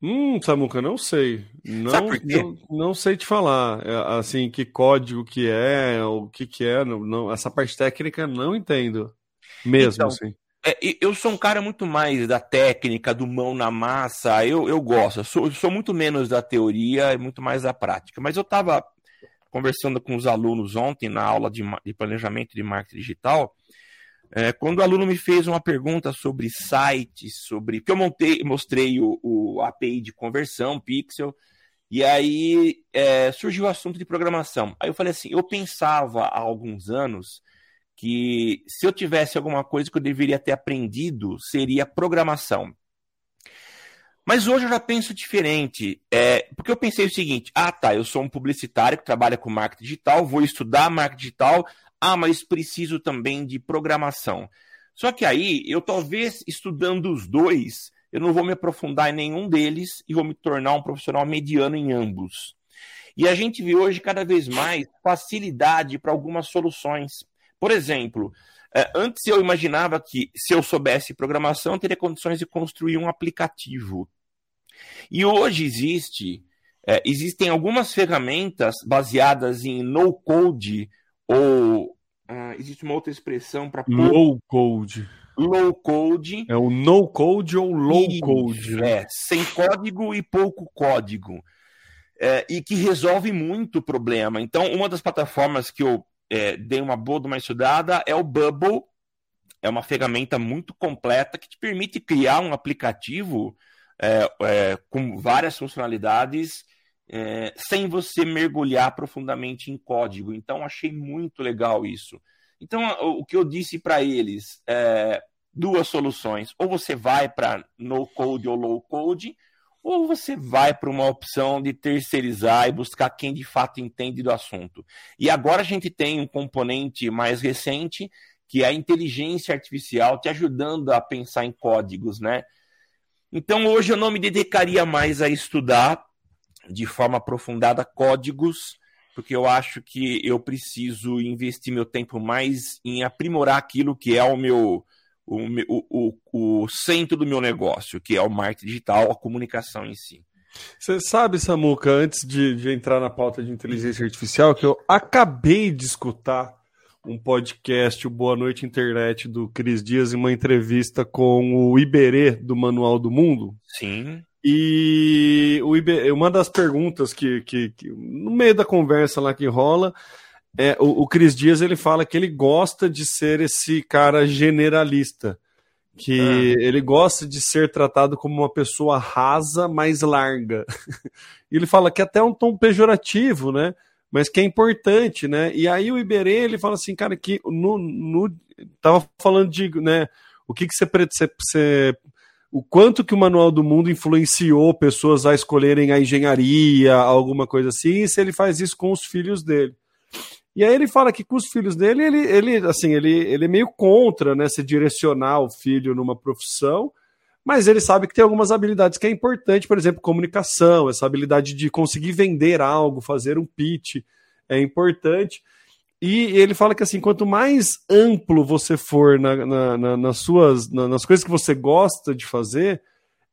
Hum, 0.00 0.40
Samuca, 0.40 0.80
não 0.80 0.96
sei. 0.96 1.44
Não, 1.62 2.08
não, 2.24 2.58
não, 2.70 2.94
sei 2.94 3.18
te 3.18 3.26
falar. 3.26 3.86
É, 3.86 4.18
assim, 4.18 4.50
que 4.50 4.64
código 4.64 5.22
que 5.26 5.46
é, 5.46 6.02
o 6.02 6.26
que 6.26 6.46
que 6.46 6.64
é. 6.64 6.82
Não, 6.86 7.00
não, 7.00 7.30
essa 7.30 7.50
parte 7.50 7.76
técnica 7.76 8.26
não 8.26 8.56
entendo. 8.56 9.14
Mesmo, 9.62 9.92
então, 9.92 10.08
assim. 10.08 10.34
É, 10.64 10.78
eu 11.02 11.14
sou 11.14 11.32
um 11.32 11.36
cara 11.36 11.60
muito 11.60 11.84
mais 11.84 12.26
da 12.26 12.40
técnica, 12.40 13.12
do 13.12 13.26
mão 13.26 13.54
na 13.54 13.70
massa. 13.70 14.46
Eu, 14.46 14.66
eu 14.66 14.80
gosto. 14.80 15.20
Eu 15.20 15.24
sou, 15.24 15.44
eu 15.44 15.52
sou 15.52 15.70
muito 15.70 15.92
menos 15.92 16.30
da 16.30 16.40
teoria 16.40 17.12
e 17.12 17.18
muito 17.18 17.42
mais 17.42 17.64
da 17.64 17.74
prática. 17.74 18.22
Mas 18.22 18.36
eu 18.38 18.42
estava 18.42 18.82
conversando 19.50 20.00
com 20.00 20.16
os 20.16 20.26
alunos 20.26 20.76
ontem 20.76 21.10
na 21.10 21.22
aula 21.22 21.50
de, 21.50 21.62
de 21.84 21.92
planejamento 21.92 22.54
de 22.54 22.62
marketing 22.62 22.96
digital 22.96 23.54
é, 24.32 24.52
quando 24.52 24.78
o 24.78 24.82
aluno 24.82 25.06
me 25.06 25.16
fez 25.16 25.46
uma 25.46 25.60
pergunta 25.60 26.12
sobre 26.12 26.48
sites, 26.48 27.42
sobre. 27.46 27.80
Porque 27.80 27.92
eu 27.92 27.96
montei, 27.96 28.42
mostrei 28.44 29.00
o, 29.00 29.18
o 29.22 29.60
API 29.60 30.00
de 30.00 30.12
conversão, 30.12 30.78
Pixel, 30.78 31.34
e 31.90 32.04
aí 32.04 32.84
é, 32.92 33.32
surgiu 33.32 33.64
o 33.64 33.68
assunto 33.68 33.98
de 33.98 34.04
programação. 34.04 34.76
Aí 34.78 34.88
eu 34.88 34.94
falei 34.94 35.10
assim: 35.10 35.30
eu 35.32 35.42
pensava 35.42 36.26
há 36.26 36.38
alguns 36.38 36.88
anos 36.88 37.42
que 37.96 38.62
se 38.68 38.86
eu 38.86 38.92
tivesse 38.92 39.36
alguma 39.36 39.64
coisa 39.64 39.90
que 39.90 39.98
eu 39.98 40.02
deveria 40.02 40.38
ter 40.38 40.52
aprendido, 40.52 41.36
seria 41.40 41.84
programação. 41.84 42.72
Mas 44.24 44.46
hoje 44.46 44.64
eu 44.66 44.68
já 44.68 44.78
penso 44.78 45.12
diferente, 45.12 46.00
é, 46.10 46.48
porque 46.54 46.70
eu 46.70 46.76
pensei 46.76 47.06
o 47.06 47.10
seguinte: 47.10 47.50
ah, 47.52 47.72
tá, 47.72 47.96
eu 47.96 48.04
sou 48.04 48.22
um 48.22 48.28
publicitário 48.28 48.96
que 48.96 49.04
trabalha 49.04 49.36
com 49.36 49.50
marketing 49.50 49.82
digital, 49.82 50.24
vou 50.24 50.42
estudar 50.42 50.88
marketing 50.88 51.20
digital, 51.20 51.66
ah, 52.00 52.16
mas 52.16 52.42
preciso 52.42 52.98
também 52.98 53.44
de 53.44 53.58
programação. 53.58 54.48
Só 54.94 55.12
que 55.12 55.24
aí, 55.24 55.62
eu 55.66 55.80
talvez 55.80 56.42
estudando 56.46 57.12
os 57.12 57.26
dois, 57.26 57.90
eu 58.12 58.20
não 58.20 58.32
vou 58.32 58.44
me 58.44 58.52
aprofundar 58.52 59.10
em 59.10 59.16
nenhum 59.16 59.48
deles 59.48 60.02
e 60.08 60.14
vou 60.14 60.24
me 60.24 60.34
tornar 60.34 60.74
um 60.74 60.82
profissional 60.82 61.24
mediano 61.26 61.76
em 61.76 61.92
ambos. 61.92 62.54
E 63.16 63.28
a 63.28 63.34
gente 63.34 63.62
vê 63.62 63.74
hoje 63.74 64.00
cada 64.00 64.24
vez 64.24 64.48
mais 64.48 64.86
facilidade 65.02 65.98
para 65.98 66.12
algumas 66.12 66.48
soluções. 66.48 67.24
Por 67.58 67.70
exemplo, 67.70 68.32
é, 68.74 68.90
antes 68.94 69.26
eu 69.26 69.40
imaginava 69.40 70.00
que 70.00 70.30
se 70.34 70.54
eu 70.54 70.62
soubesse 70.62 71.14
programação, 71.14 71.74
eu 71.74 71.78
teria 71.78 71.96
condições 71.96 72.38
de 72.38 72.46
construir 72.46 72.96
um 72.96 73.08
aplicativo. 73.08 74.08
E 75.10 75.24
hoje 75.24 75.64
existe, 75.64 76.42
é, 76.86 77.02
existem 77.04 77.48
algumas 77.48 77.92
ferramentas 77.92 78.76
baseadas 78.86 79.64
em 79.64 79.82
no 79.82 80.12
code 80.12 80.88
ou 81.30 81.96
uh, 82.28 82.52
existe 82.58 82.82
uma 82.82 82.94
outra 82.94 83.12
expressão 83.12 83.70
para 83.70 83.84
low 83.88 84.40
code. 84.48 85.08
Low 85.38 85.72
code. 85.74 86.44
É 86.48 86.56
o 86.56 86.68
no 86.68 87.06
code 87.06 87.56
ou 87.56 87.72
low 87.72 88.06
code. 88.20 88.76
Né? 88.76 88.90
É, 88.90 89.06
sem 89.08 89.44
código 89.44 90.12
e 90.12 90.22
pouco 90.22 90.68
código. 90.74 91.42
É, 92.20 92.44
e 92.50 92.60
que 92.62 92.74
resolve 92.74 93.32
muito 93.32 93.78
o 93.78 93.82
problema. 93.82 94.40
Então, 94.40 94.72
uma 94.72 94.88
das 94.88 95.00
plataformas 95.00 95.70
que 95.70 95.82
eu 95.82 96.04
é, 96.28 96.56
dei 96.56 96.80
uma 96.80 96.96
boa 96.96 97.20
de 97.20 97.26
uma 97.26 97.38
estudada 97.38 98.02
é 98.06 98.14
o 98.14 98.24
Bubble. 98.24 98.82
É 99.62 99.68
uma 99.68 99.82
ferramenta 99.82 100.38
muito 100.38 100.74
completa 100.74 101.38
que 101.38 101.48
te 101.48 101.58
permite 101.58 102.00
criar 102.00 102.40
um 102.40 102.52
aplicativo 102.52 103.56
é, 104.02 104.28
é, 104.42 104.78
com 104.88 105.16
várias 105.18 105.56
funcionalidades 105.56 106.64
é, 107.12 107.52
sem 107.56 107.88
você 107.88 108.24
mergulhar 108.24 108.94
profundamente 108.94 109.70
em 109.70 109.76
código. 109.76 110.32
Então, 110.32 110.64
achei 110.64 110.92
muito 110.92 111.42
legal 111.42 111.84
isso. 111.84 112.20
Então, 112.60 112.88
o 113.00 113.24
que 113.24 113.36
eu 113.36 113.44
disse 113.44 113.78
para 113.78 114.02
eles 114.02 114.62
é 114.66 115.20
duas 115.52 115.88
soluções: 115.88 116.54
ou 116.58 116.68
você 116.68 116.94
vai 116.94 117.28
para 117.28 117.64
no 117.76 118.06
code 118.06 118.48
ou 118.48 118.54
low 118.54 118.80
code, 118.80 119.36
ou 119.82 120.06
você 120.06 120.36
vai 120.36 120.72
para 120.72 120.90
uma 120.90 121.08
opção 121.08 121.60
de 121.60 121.72
terceirizar 121.72 122.68
e 122.68 122.72
buscar 122.72 123.10
quem 123.10 123.34
de 123.34 123.42
fato 123.44 123.80
entende 123.80 124.22
do 124.22 124.30
assunto. 124.30 124.84
E 125.18 125.28
agora 125.28 125.62
a 125.62 125.64
gente 125.64 125.90
tem 125.90 126.20
um 126.20 126.26
componente 126.26 127.10
mais 127.10 127.40
recente, 127.40 128.10
que 128.46 128.62
é 128.62 128.66
a 128.66 128.72
inteligência 128.72 129.54
artificial 129.54 130.20
te 130.20 130.28
ajudando 130.28 130.90
a 130.90 131.00
pensar 131.00 131.44
em 131.44 131.52
códigos, 131.52 132.20
né? 132.20 132.42
Então 133.32 133.66
hoje 133.66 133.92
eu 133.92 133.96
não 133.96 134.10
me 134.10 134.18
dedicaria 134.18 134.84
mais 134.84 135.22
a 135.22 135.28
estudar 135.28 136.04
de 136.68 136.86
forma 136.86 137.18
aprofundada 137.18 137.84
códigos, 137.84 138.78
porque 139.14 139.34
eu 139.34 139.46
acho 139.46 139.82
que 139.82 140.20
eu 140.24 140.38
preciso 140.38 141.20
investir 141.20 141.72
meu 141.72 141.84
tempo 141.84 142.18
mais 142.20 142.80
em 142.84 143.02
aprimorar 143.02 143.56
aquilo 143.56 143.96
que 143.96 144.16
é 144.16 144.22
o 144.22 144.36
meu 144.36 144.84
o, 145.26 146.16
o, 146.32 146.62
o, 146.62 146.68
centro 146.68 147.16
do 147.16 147.26
meu 147.26 147.40
negócio, 147.40 148.00
que 148.00 148.16
é 148.16 148.22
o 148.22 148.28
marketing 148.28 148.66
digital, 148.66 149.12
a 149.12 149.14
comunicação 149.14 149.86
em 149.86 149.94
si. 149.94 150.24
Você 150.78 150.98
sabe, 151.00 151.38
Samuca, 151.38 151.88
antes 151.90 152.26
de, 152.26 152.56
de 152.56 152.70
entrar 152.72 152.98
na 152.98 153.08
pauta 153.08 153.40
de 153.40 153.52
inteligência 153.52 154.04
artificial, 154.04 154.54
que 154.54 154.66
eu 154.66 154.76
acabei 154.88 155.70
de 155.70 155.84
escutar 155.84 156.52
um 157.06 157.16
podcast, 157.16 158.06
o 158.06 158.10
Boa 158.10 158.36
Noite 158.36 158.66
Internet, 158.66 159.28
do 159.28 159.48
Cris 159.48 159.82
Dias, 159.82 160.12
em 160.12 160.16
uma 160.16 160.32
entrevista 160.32 161.04
com 161.04 161.54
o 161.54 161.78
Iberê, 161.78 162.32
do 162.32 162.56
Manual 162.56 162.98
do 162.98 163.10
Mundo. 163.10 163.54
Sim. 163.78 164.22
E 164.42 165.60
o 165.64 165.76
Iberê, 165.76 166.10
uma 166.10 166.30
das 166.30 166.48
perguntas 166.48 167.12
que, 167.12 167.42
que, 167.42 167.70
que, 167.76 167.88
no 167.90 168.30
meio 168.30 168.54
da 168.54 168.64
conversa 168.64 169.20
lá 169.20 169.34
que 169.34 169.46
rola, 169.46 169.94
é, 170.56 170.76
o, 170.80 171.02
o 171.02 171.06
Cris 171.06 171.34
Dias 171.34 171.60
ele 171.60 171.76
fala 171.76 172.06
que 172.06 172.16
ele 172.16 172.28
gosta 172.28 172.88
de 172.88 173.04
ser 173.04 173.40
esse 173.40 173.82
cara 173.82 174.26
generalista, 174.26 175.38
que 175.96 176.20
ah. 176.20 176.62
ele 176.62 176.80
gosta 176.80 177.26
de 177.26 177.40
ser 177.40 177.70
tratado 177.70 178.16
como 178.16 178.40
uma 178.40 178.52
pessoa 178.52 178.98
rasa, 178.98 179.68
mais 179.68 180.00
larga. 180.00 180.64
e 181.52 181.56
ele 181.56 181.66
fala 181.66 181.90
que 181.90 182.00
até 182.00 182.20
é 182.20 182.22
um 182.22 182.32
tom 182.32 182.56
pejorativo, 182.56 183.52
né? 183.52 183.74
Mas 184.10 184.28
que 184.28 184.40
é 184.40 184.42
importante, 184.42 185.28
né? 185.28 185.54
E 185.54 185.68
aí 185.68 185.92
o 185.92 185.98
Iberê 185.98 186.44
ele 186.44 186.58
fala 186.58 186.74
assim, 186.74 186.96
cara, 186.96 187.14
que 187.14 187.40
no, 187.44 187.78
no 187.78 188.34
tava 188.80 189.06
falando 189.18 189.50
de, 189.50 189.70
né? 189.80 190.08
O 190.48 190.54
que 190.54 190.66
que 190.66 190.74
você, 190.74 190.84
você, 190.84 191.30
você 191.38 191.96
o 192.52 192.62
quanto 192.62 193.04
que 193.04 193.14
o 193.14 193.18
Manual 193.18 193.50
do 193.50 193.62
Mundo 193.62 193.90
influenciou 193.90 194.74
pessoas 194.74 195.24
a 195.24 195.34
escolherem 195.34 195.92
a 195.92 196.00
engenharia, 196.00 196.94
alguma 196.94 197.46
coisa 197.46 197.68
assim, 197.68 198.02
e 198.02 198.08
se 198.08 198.20
ele 198.20 198.32
faz 198.32 198.60
isso 198.60 198.76
com 198.76 198.90
os 198.90 199.04
filhos 199.04 199.42
dele. 199.42 199.74
E 200.54 200.64
aí 200.64 200.74
ele 200.74 200.88
fala 200.88 201.12
que 201.12 201.22
com 201.22 201.36
os 201.36 201.46
filhos 201.46 201.76
dele, 201.76 202.02
ele, 202.02 202.18
ele 202.18 202.56
assim, 202.66 202.92
ele, 202.92 203.12
ele 203.12 203.44
é 203.44 203.48
meio 203.48 203.68
contra, 203.68 204.34
né, 204.34 204.48
se 204.48 204.62
direcionar 204.64 205.40
o 205.40 205.50
filho 205.50 205.94
numa 205.94 206.16
profissão, 206.16 206.92
mas 207.44 207.68
ele 207.68 207.80
sabe 207.80 208.08
que 208.08 208.14
tem 208.14 208.24
algumas 208.24 208.50
habilidades 208.50 208.98
que 208.98 209.06
é 209.06 209.10
importante, 209.10 209.68
por 209.68 209.78
exemplo, 209.78 210.00
comunicação, 210.00 210.88
essa 210.90 211.06
habilidade 211.06 211.54
de 211.54 211.70
conseguir 211.70 212.12
vender 212.12 212.60
algo, 212.60 213.00
fazer 213.00 213.38
um 213.38 213.46
pitch 213.46 213.96
é 214.48 214.60
importante. 214.60 215.42
E 216.00 216.36
ele 216.38 216.54
fala 216.54 216.74
que 216.74 216.82
assim, 216.82 216.98
quanto 216.98 217.26
mais 217.26 217.78
amplo 217.90 218.44
você 218.44 218.76
for 218.76 219.18
na, 219.18 219.36
na, 219.44 219.78
na, 219.78 219.96
nas 219.96 220.18
suas, 220.18 220.70
nas 220.70 221.04
coisas 221.04 221.22
que 221.22 221.30
você 221.30 221.54
gosta 221.54 222.14
de 222.14 222.24
fazer, 222.24 222.82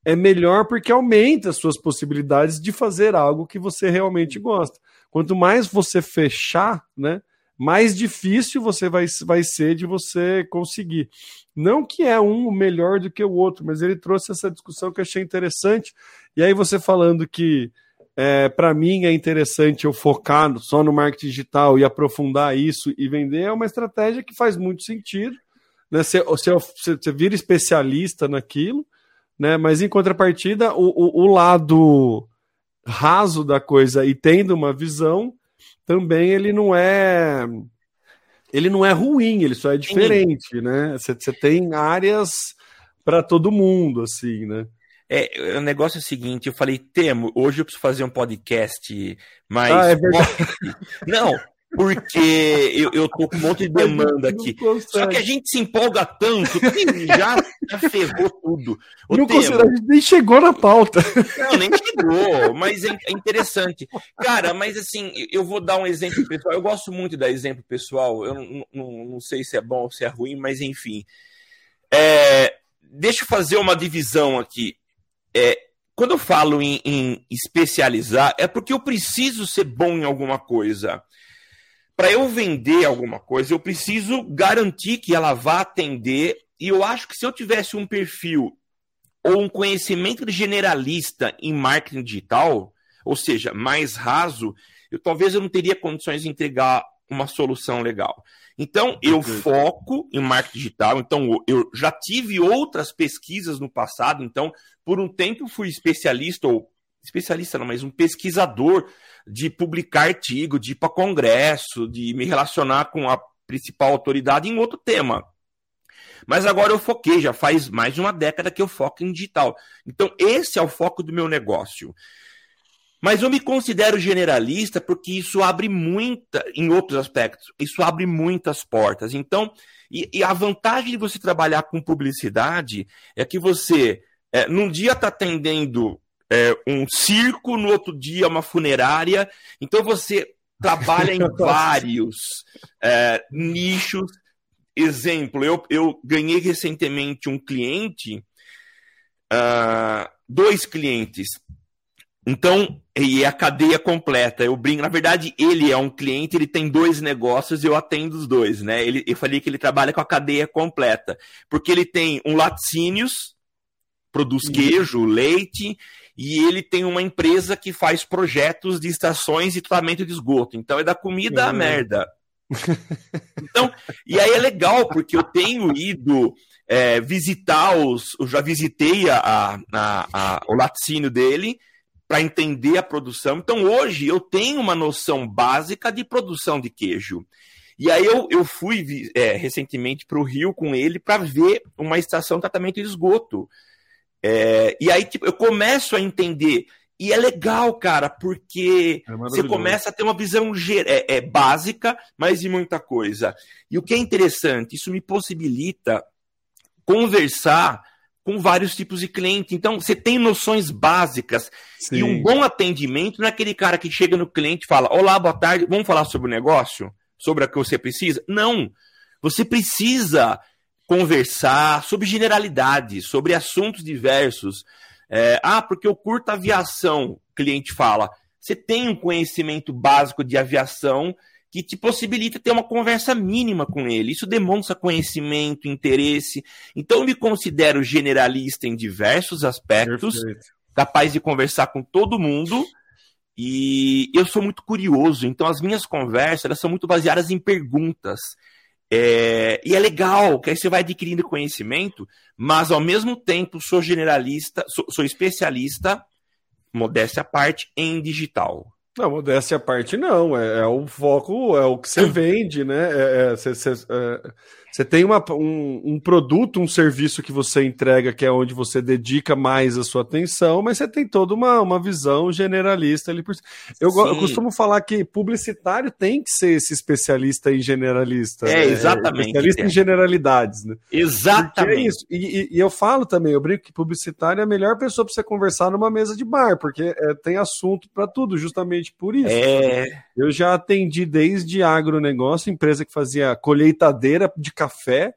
é 0.03 0.15
melhor 0.15 0.67
porque 0.67 0.91
aumenta 0.91 1.50
as 1.50 1.57
suas 1.57 1.79
possibilidades 1.79 2.59
de 2.59 2.71
fazer 2.71 3.15
algo 3.15 3.47
que 3.47 3.57
você 3.57 3.89
realmente 3.89 4.38
gosta. 4.38 4.77
Quanto 5.09 5.36
mais 5.36 5.67
você 5.67 6.01
fechar, 6.01 6.86
né, 6.95 7.21
mais 7.57 7.97
difícil 7.97 8.62
você 8.62 8.88
vai, 8.88 9.05
vai 9.25 9.43
ser 9.43 9.74
de 9.74 9.86
você 9.86 10.45
conseguir. 10.50 11.09
Não 11.55 11.86
que 11.86 12.03
é 12.03 12.19
um 12.19 12.51
melhor 12.51 13.00
do 13.00 13.09
que 13.09 13.24
o 13.24 13.31
outro, 13.31 13.65
mas 13.65 13.81
ele 13.81 13.95
trouxe 13.95 14.31
essa 14.31 14.51
discussão 14.51 14.91
que 14.91 15.00
eu 15.00 15.03
achei 15.03 15.24
interessante. 15.24 15.93
E 16.36 16.43
aí 16.43 16.53
você 16.53 16.79
falando 16.79 17.27
que 17.27 17.71
é, 18.19 18.50
para 18.50 18.74
mim 18.74 19.05
é 19.05 19.12
interessante 19.12 19.86
eu 19.86 19.93
focar 19.93 20.57
só 20.57 20.83
no 20.83 20.91
marketing 20.91 21.27
digital 21.27 21.77
e 21.77 21.83
aprofundar 21.83 22.57
isso 22.57 22.91
e 22.97 23.07
vender, 23.07 23.43
é 23.43 23.51
uma 23.51 23.67
estratégia 23.67 24.24
que 24.24 24.33
faz 24.33 24.57
muito 24.57 24.81
sentido. 24.81 25.38
Né? 25.91 26.01
Você, 26.01 26.24
você, 26.24 26.51
você 26.51 27.12
vira 27.12 27.36
especialista 27.36 28.27
naquilo, 28.27 28.83
né? 29.38 29.55
mas 29.55 29.83
em 29.83 29.88
contrapartida, 29.88 30.74
o, 30.74 30.88
o, 30.88 31.25
o 31.25 31.31
lado 31.31 32.27
raso 32.83 33.43
da 33.43 33.59
coisa 33.59 34.03
e 34.03 34.15
tendo 34.15 34.55
uma 34.55 34.74
visão, 34.74 35.31
também 35.86 36.31
ele 36.31 36.51
não 36.51 36.75
é 36.75 37.45
ele 38.51 38.69
não 38.69 38.83
é 38.83 38.93
ruim, 38.93 39.43
ele 39.43 39.53
só 39.53 39.74
é 39.74 39.77
diferente, 39.77 40.59
né? 40.62 40.97
Você, 40.97 41.13
você 41.13 41.33
tem 41.33 41.74
áreas 41.74 42.55
para 43.03 43.21
todo 43.21 43.51
mundo, 43.51 44.01
assim, 44.01 44.45
né? 44.45 44.65
É, 45.09 45.57
o 45.57 45.61
negócio 45.61 45.97
é 45.97 46.01
o 46.01 46.03
seguinte, 46.03 46.47
eu 46.47 46.53
falei, 46.53 46.77
Temo, 46.77 47.31
hoje 47.33 47.61
eu 47.61 47.65
preciso 47.65 47.81
fazer 47.81 48.03
um 48.03 48.09
podcast 48.09 49.17
mais. 49.47 49.73
Ah, 49.73 49.85
é 49.91 49.95
verdade. 49.95 50.27
Não, 51.07 51.33
porque 51.77 52.73
eu, 52.75 52.91
eu 52.93 53.07
tô 53.07 53.27
com 53.27 53.35
um 53.35 53.39
monte 53.39 53.67
de 53.67 53.69
demanda 53.69 54.29
aqui. 54.29 54.55
Só 54.89 55.05
que 55.05 55.17
a 55.17 55.21
gente 55.21 55.49
se 55.49 55.59
empolga 55.59 56.05
tanto 56.05 56.59
que 56.59 57.05
já, 57.05 57.35
já 57.69 57.89
ferrou 57.89 58.29
tudo. 58.41 58.79
O 59.07 59.17
não 59.17 59.27
tema... 59.27 59.63
a 59.63 59.65
gente 59.67 59.85
nem 59.85 60.01
chegou 60.01 60.41
na 60.41 60.53
pauta. 60.53 60.99
Não, 61.37 61.57
nem 61.57 61.69
chegou, 61.71 62.53
mas 62.53 62.83
é, 62.83 62.89
é, 62.89 63.11
interessante. 63.11 63.87
Cara, 64.17 64.53
mas 64.53 64.77
assim, 64.77 65.13
eu 65.31 65.43
vou 65.43 65.59
dar 65.59 65.77
um 65.77 65.85
exemplo 65.85 66.25
pessoal. 66.27 66.53
Eu 66.53 66.61
gosto 66.61 66.91
muito 66.91 67.11
de 67.11 67.17
dar 67.17 67.29
exemplo 67.29 67.63
pessoal. 67.67 68.25
Eu 68.25 68.33
não, 68.33 68.65
não, 68.73 69.05
não 69.05 69.19
sei 69.19 69.43
se 69.43 69.55
é 69.57 69.61
bom 69.61 69.83
ou 69.83 69.91
se 69.91 70.03
é 70.03 70.07
ruim, 70.07 70.35
mas 70.35 70.61
enfim. 70.61 71.05
É, 71.93 72.55
deixa 72.81 73.23
eu 73.23 73.27
fazer 73.27 73.57
uma 73.57 73.75
divisão 73.75 74.39
aqui. 74.39 74.75
É, 75.36 75.57
quando 75.96 76.12
eu 76.12 76.17
falo 76.17 76.62
em, 76.62 76.81
em 76.86 77.25
especializar, 77.29 78.36
é 78.38 78.48
porque 78.48 78.74
eu 78.74 78.79
preciso 78.79 79.48
ser 79.48 79.63
bom 79.63 79.98
em 79.98 80.03
alguma 80.03 80.38
coisa 80.38 81.03
para 81.98 82.12
eu 82.12 82.29
vender 82.29 82.86
alguma 82.86 83.19
coisa, 83.19 83.51
eu 83.51 83.60
preciso 83.60 84.22
garantir 84.22 85.00
que 85.00 85.15
ela 85.15 85.34
vá 85.34 85.62
atender. 85.62 86.38
E 86.60 86.67
eu 86.67 86.84
acho 86.84 87.07
que 87.07 87.15
se 87.15 87.25
eu 87.25 87.31
tivesse 87.31 87.75
um 87.75 87.88
perfil 87.88 88.55
ou 89.24 89.41
um 89.41 89.50
conhecimento 89.50 90.29
generalista 90.29 91.36
em 91.41 91.51
marketing 91.51 92.03
digital, 92.03 92.72
ou 93.03 93.15
seja, 93.15 93.51
mais 93.51 93.96
raso, 93.96 94.53
eu 94.91 95.00
talvez 95.00 95.34
eu 95.34 95.41
não 95.41 95.50
teria 95.50 95.75
condições 95.75 96.22
de 96.22 96.29
entregar 96.29 96.86
uma 97.10 97.25
solução 97.25 97.81
legal. 97.81 98.24
Então, 98.57 98.97
eu 99.03 99.21
foco 99.21 100.09
em 100.11 100.19
marketing 100.19 100.57
digital. 100.57 100.99
Então, 100.99 101.29
eu 101.47 101.69
já 101.73 101.91
tive 101.91 102.39
outras 102.39 102.91
pesquisas 102.91 103.59
no 103.59 103.69
passado. 103.69 104.23
Então, 104.23 104.51
por 104.83 104.99
um 104.99 105.07
tempo 105.07 105.47
fui 105.47 105.69
especialista 105.69 106.47
ou 106.47 106.71
especialista 107.03 107.57
não, 107.57 107.65
mas 107.65 107.83
um 107.83 107.91
pesquisador 107.91 108.89
de 109.25 109.49
publicar 109.49 110.07
artigo, 110.07 110.59
de 110.59 110.71
ir 110.71 110.75
para 110.75 110.89
congresso, 110.89 111.87
de 111.87 112.13
me 112.13 112.25
relacionar 112.25 112.85
com 112.85 113.09
a 113.09 113.21
principal 113.45 113.91
autoridade 113.91 114.49
em 114.49 114.57
outro 114.57 114.77
tema. 114.77 115.23
Mas 116.25 116.45
agora 116.45 116.73
eu 116.73 116.79
foquei, 116.79 117.21
já 117.21 117.33
faz 117.33 117.69
mais 117.69 117.93
de 117.93 118.01
uma 118.01 118.11
década 118.11 118.51
que 118.51 118.61
eu 118.61 118.67
foco 118.67 119.03
em 119.03 119.11
digital. 119.11 119.55
Então, 119.85 120.13
esse 120.19 120.57
é 120.57 120.61
o 120.61 120.67
foco 120.67 121.03
do 121.03 121.13
meu 121.13 121.27
negócio. 121.27 121.93
Mas 123.01 123.21
eu 123.21 123.29
me 123.29 123.39
considero 123.39 123.99
generalista 123.99 124.81
porque 124.81 125.11
isso 125.11 125.43
abre 125.43 125.69
muita, 125.69 126.43
em 126.55 126.69
outros 126.69 126.99
aspectos, 126.99 127.45
isso 127.59 127.83
abre 127.83 128.05
muitas 128.05 128.63
portas. 128.63 129.13
Então, 129.13 129.51
e, 129.91 130.09
e 130.13 130.23
a 130.23 130.33
vantagem 130.33 130.91
de 130.91 130.97
você 130.97 131.19
trabalhar 131.19 131.63
com 131.63 131.81
publicidade 131.81 132.87
é 133.15 133.23
que 133.23 133.39
você, 133.39 134.01
é, 134.31 134.47
num 134.47 134.69
dia 134.69 134.93
está 134.93 135.07
atendendo 135.07 135.99
é, 136.29 136.55
um 136.67 136.85
circo, 136.89 137.57
no 137.57 137.69
outro 137.69 137.97
dia 137.97 138.27
uma 138.27 138.41
funerária. 138.41 139.29
Então 139.61 139.83
você 139.83 140.27
trabalha 140.61 141.13
em 141.13 141.19
vários 141.37 142.15
é, 142.81 143.23
nichos. 143.31 144.11
Exemplo, 144.75 145.43
eu, 145.43 145.63
eu 145.69 145.99
ganhei 146.03 146.39
recentemente 146.39 147.29
um 147.29 147.39
cliente, 147.39 148.23
uh, 149.33 150.07
dois 150.29 150.67
clientes. 150.67 151.29
Então, 152.29 152.81
e 152.93 153.24
é 153.24 153.25
a 153.25 153.31
cadeia 153.31 153.79
completa. 153.79 154.43
Eu 154.43 154.57
brinco, 154.57 154.81
na 154.81 154.89
verdade, 154.89 155.34
ele 155.39 155.72
é 155.72 155.77
um 155.77 155.89
cliente, 155.89 156.36
ele 156.36 156.46
tem 156.46 156.67
dois 156.67 157.00
negócios, 157.00 157.63
eu 157.63 157.74
atendo 157.74 158.17
os 158.17 158.27
dois, 158.27 158.62
né? 158.62 158.86
Ele, 158.86 159.01
eu 159.07 159.15
falei 159.15 159.39
que 159.39 159.50
ele 159.50 159.57
trabalha 159.57 159.93
com 159.93 160.01
a 160.01 160.05
cadeia 160.05 160.46
completa, 160.46 161.17
porque 161.50 161.72
ele 161.72 161.86
tem 161.86 162.22
um 162.25 162.36
laticínios, 162.36 163.34
produz 164.12 164.43
uhum. 164.43 164.51
queijo, 164.51 165.05
leite, 165.05 165.77
e 166.17 166.43
ele 166.46 166.62
tem 166.62 166.84
uma 166.84 167.01
empresa 167.01 167.55
que 167.55 167.72
faz 167.72 168.03
projetos 168.03 168.77
de 168.77 168.89
estações 168.89 169.55
e 169.55 169.62
tratamento 169.62 170.05
de 170.05 170.12
esgoto. 170.12 170.57
Então 170.57 170.77
é 170.77 170.84
da 170.84 170.93
comida 170.93 171.46
à 171.46 171.51
uhum. 171.51 171.57
merda. 171.57 172.05
Então, 173.50 173.72
e 174.05 174.19
aí 174.19 174.31
é 174.31 174.39
legal, 174.39 174.88
porque 174.89 175.15
eu 175.15 175.24
tenho 175.24 175.75
ido 175.75 176.34
é, 176.67 177.00
visitar 177.00 177.75
os. 177.77 178.10
Eu 178.19 178.27
já 178.27 178.41
visitei 178.41 179.10
a, 179.10 179.57
a, 179.74 180.07
a, 180.13 180.41
o 180.48 180.53
laticínio 180.53 181.10
dele 181.10 181.57
para 182.07 182.21
entender 182.21 182.77
a 182.77 182.83
produção. 182.83 183.37
Então, 183.37 183.63
hoje 183.63 184.07
eu 184.07 184.19
tenho 184.19 184.59
uma 184.59 184.73
noção 184.73 185.27
básica 185.27 185.91
de 185.91 186.03
produção 186.03 186.59
de 186.59 186.69
queijo. 186.69 187.25
E 187.77 187.91
aí 187.91 188.05
eu, 188.05 188.27
eu 188.31 188.43
fui 188.43 189.11
é, 189.13 189.33
recentemente 189.33 190.05
para 190.05 190.17
o 190.17 190.23
Rio 190.23 190.53
com 190.53 190.73
ele 190.73 190.97
para 190.97 191.23
ver 191.23 191.61
uma 191.77 191.99
estação 191.99 192.37
de 192.37 192.41
tratamento 192.41 192.75
de 192.75 192.81
esgoto. 192.81 193.47
É, 194.23 194.75
e 194.81 194.89
aí, 194.89 195.05
tipo, 195.05 195.25
eu 195.25 195.33
começo 195.33 195.95
a 195.95 196.01
entender. 196.01 196.65
E 196.99 197.13
é 197.13 197.17
legal, 197.17 197.75
cara, 197.75 198.09
porque 198.09 199.03
é 199.07 199.15
você 199.15 199.43
começa 199.43 199.89
a 199.89 199.91
ter 199.91 200.01
uma 200.01 200.17
visão 200.17 200.51
é, 200.87 201.17
é, 201.17 201.21
básica, 201.21 201.95
mas 202.17 202.39
de 202.39 202.49
muita 202.49 202.79
coisa. 202.79 203.35
E 203.69 203.77
o 203.77 203.83
que 203.83 203.93
é 203.93 203.97
interessante, 203.97 204.75
isso 204.75 204.91
me 204.91 204.99
possibilita 204.99 206.03
conversar 206.83 207.83
com 208.27 208.39
vários 208.39 208.75
tipos 208.75 209.00
de 209.00 209.07
cliente. 209.07 209.55
Então, 209.55 209.79
você 209.79 209.96
tem 209.96 210.19
noções 210.19 210.69
básicas. 210.69 211.50
Sim. 211.79 211.96
E 211.96 212.03
um 212.03 212.22
bom 212.22 212.43
atendimento 212.43 213.19
não 213.19 213.25
é 213.25 213.29
aquele 213.29 213.53
cara 213.53 213.77
que 213.77 213.89
chega 213.89 214.17
no 214.17 214.29
cliente 214.29 214.65
e 214.65 214.67
fala: 214.67 214.89
Olá, 214.91 215.17
boa 215.17 215.34
tarde, 215.34 215.65
vamos 215.65 215.88
falar 215.88 216.03
sobre 216.03 216.27
o 216.27 216.29
negócio? 216.29 216.91
Sobre 217.17 217.46
o 217.46 217.50
que 217.50 217.55
você 217.55 217.77
precisa? 217.77 218.22
Não. 218.27 218.69
Você 219.22 219.46
precisa 219.46 220.38
conversar 220.86 221.81
sobre 221.86 222.05
generalidades, 222.05 223.07
sobre 223.07 223.34
assuntos 223.34 223.81
diversos. 223.81 224.65
É, 225.10 225.39
ah, 225.41 225.62
porque 225.62 225.88
eu 225.88 225.96
curto 225.96 226.27
aviação, 226.27 227.12
o 227.12 227.22
cliente 227.34 227.74
fala. 227.74 228.10
Você 228.41 228.57
tem 228.57 228.89
um 228.89 228.96
conhecimento 228.96 229.72
básico 229.72 230.22
de 230.22 230.38
aviação 230.38 231.15
que 231.51 231.63
te 231.63 231.77
possibilita 231.77 232.39
ter 232.39 232.51
uma 232.51 232.63
conversa 232.63 233.15
mínima 233.15 233.65
com 233.65 233.87
ele. 233.87 234.11
Isso 234.11 234.25
demonstra 234.25 234.75
conhecimento, 234.75 235.67
interesse. 235.67 236.43
Então, 236.75 236.99
eu 236.99 237.05
me 237.05 237.15
considero 237.15 237.83
generalista 237.83 238.67
em 238.67 238.75
diversos 238.75 239.43
aspectos, 239.43 240.15
Perfeito. 240.21 240.47
capaz 240.73 241.13
de 241.13 241.19
conversar 241.19 241.67
com 241.67 241.81
todo 241.81 242.19
mundo. 242.19 242.65
E 243.37 244.09
eu 244.15 244.25
sou 244.25 244.41
muito 244.41 244.63
curioso, 244.63 245.27
então 245.27 245.45
as 245.45 245.61
minhas 245.61 245.85
conversas 245.85 246.45
elas 246.45 246.59
são 246.59 246.69
muito 246.69 246.87
baseadas 246.87 247.29
em 247.29 247.37
perguntas. 247.37 248.19
É, 248.89 249.61
e 249.63 249.75
é 249.75 249.79
legal, 249.79 250.39
que 250.39 250.49
aí 250.49 250.57
você 250.57 250.69
vai 250.69 250.79
adquirindo 250.79 251.23
conhecimento, 251.23 252.07
mas 252.35 252.71
ao 252.71 252.79
mesmo 252.79 253.15
tempo 253.15 253.61
sou 253.61 253.81
generalista, 253.81 254.65
sou, 254.67 254.85
sou 254.89 255.05
especialista, 255.05 256.03
modéstia 256.73 257.21
à 257.21 257.23
parte, 257.23 257.71
em 257.77 258.01
digital. 258.01 258.65
Não, 258.97 259.11
modéstia 259.11 259.57
à 259.57 259.59
parte 259.59 259.95
não, 259.95 260.35
é, 260.35 260.59
é, 260.59 260.65
o 260.65 260.87
foco, 260.87 261.55
é 261.55 261.65
o 261.65 261.77
que 261.77 261.87
você 261.89 262.05
vende, 262.09 262.63
né? 262.63 263.29
É, 263.29 263.33
é, 263.33 263.35
cê, 263.35 263.53
cê, 263.53 263.71
é, 263.89 264.31
você 264.77 264.86
tem 264.86 265.03
uma, 265.03 265.25
um, 265.31 265.81
um, 265.84 266.00
produto, 266.00 266.62
um 266.62 266.67
serviço 266.67 267.24
que 267.24 267.31
você 267.31 267.63
entrega, 267.63 268.13
que 268.13 268.23
é 268.23 268.32
onde 268.32 268.54
você 268.54 268.80
dedica 268.80 269.36
mais 269.36 269.75
a 269.75 269.84
sua 269.84 270.04
atenção, 270.04 270.62
mas 270.62 270.78
você 270.78 270.88
tem 270.88 271.08
toda 271.08 271.34
uma, 271.34 271.60
uma 271.62 271.82
visão 271.82 272.32
generalista 272.32 273.10
ali 273.10 273.23
por 273.23 273.34
eu, 273.82 273.89
eu 273.89 274.15
costumo 274.17 274.51
falar 274.51 274.82
que 274.82 275.04
publicitário 275.04 275.89
tem 275.89 276.21
que 276.21 276.30
ser 276.30 276.51
esse 276.51 276.75
especialista 276.75 277.51
em 277.51 277.60
generalista. 277.60 278.47
É, 278.47 278.54
né? 278.54 278.65
exatamente. 278.65 279.30
Especialista 279.30 279.62
é. 279.63 279.65
em 279.65 279.69
generalidades, 279.69 280.63
né? 280.63 280.75
Exatamente. 280.91 281.80
É 281.80 281.82
isso. 281.82 282.06
E, 282.08 282.17
e, 282.17 282.58
e, 282.58 282.60
eu 282.60 282.69
falo 282.69 283.04
também, 283.04 283.34
eu 283.34 283.41
brinco 283.41 283.63
que 283.63 283.73
publicitário 283.73 284.41
é 284.41 284.43
a 284.43 284.47
melhor 284.47 284.78
pessoa 284.78 285.04
para 285.04 285.13
você 285.15 285.23
conversar 285.23 285.71
numa 285.71 285.89
mesa 285.89 286.15
de 286.15 286.23
bar, 286.23 286.56
porque 286.60 286.93
é, 286.95 287.15
tem 287.15 287.38
assunto 287.38 287.89
para 287.91 288.06
tudo, 288.06 288.38
justamente 288.38 288.93
por 288.95 289.15
isso. 289.15 289.28
É. 289.28 289.88
Eu 290.15 290.30
já 290.30 290.54
atendi 290.54 291.04
desde 291.04 291.63
agronegócio, 291.63 292.51
empresa 292.51 292.86
que 292.86 292.93
fazia 292.93 293.36
colheitadeira 293.36 294.32
de 294.38 294.54
café 294.54 294.66
café 294.67 295.13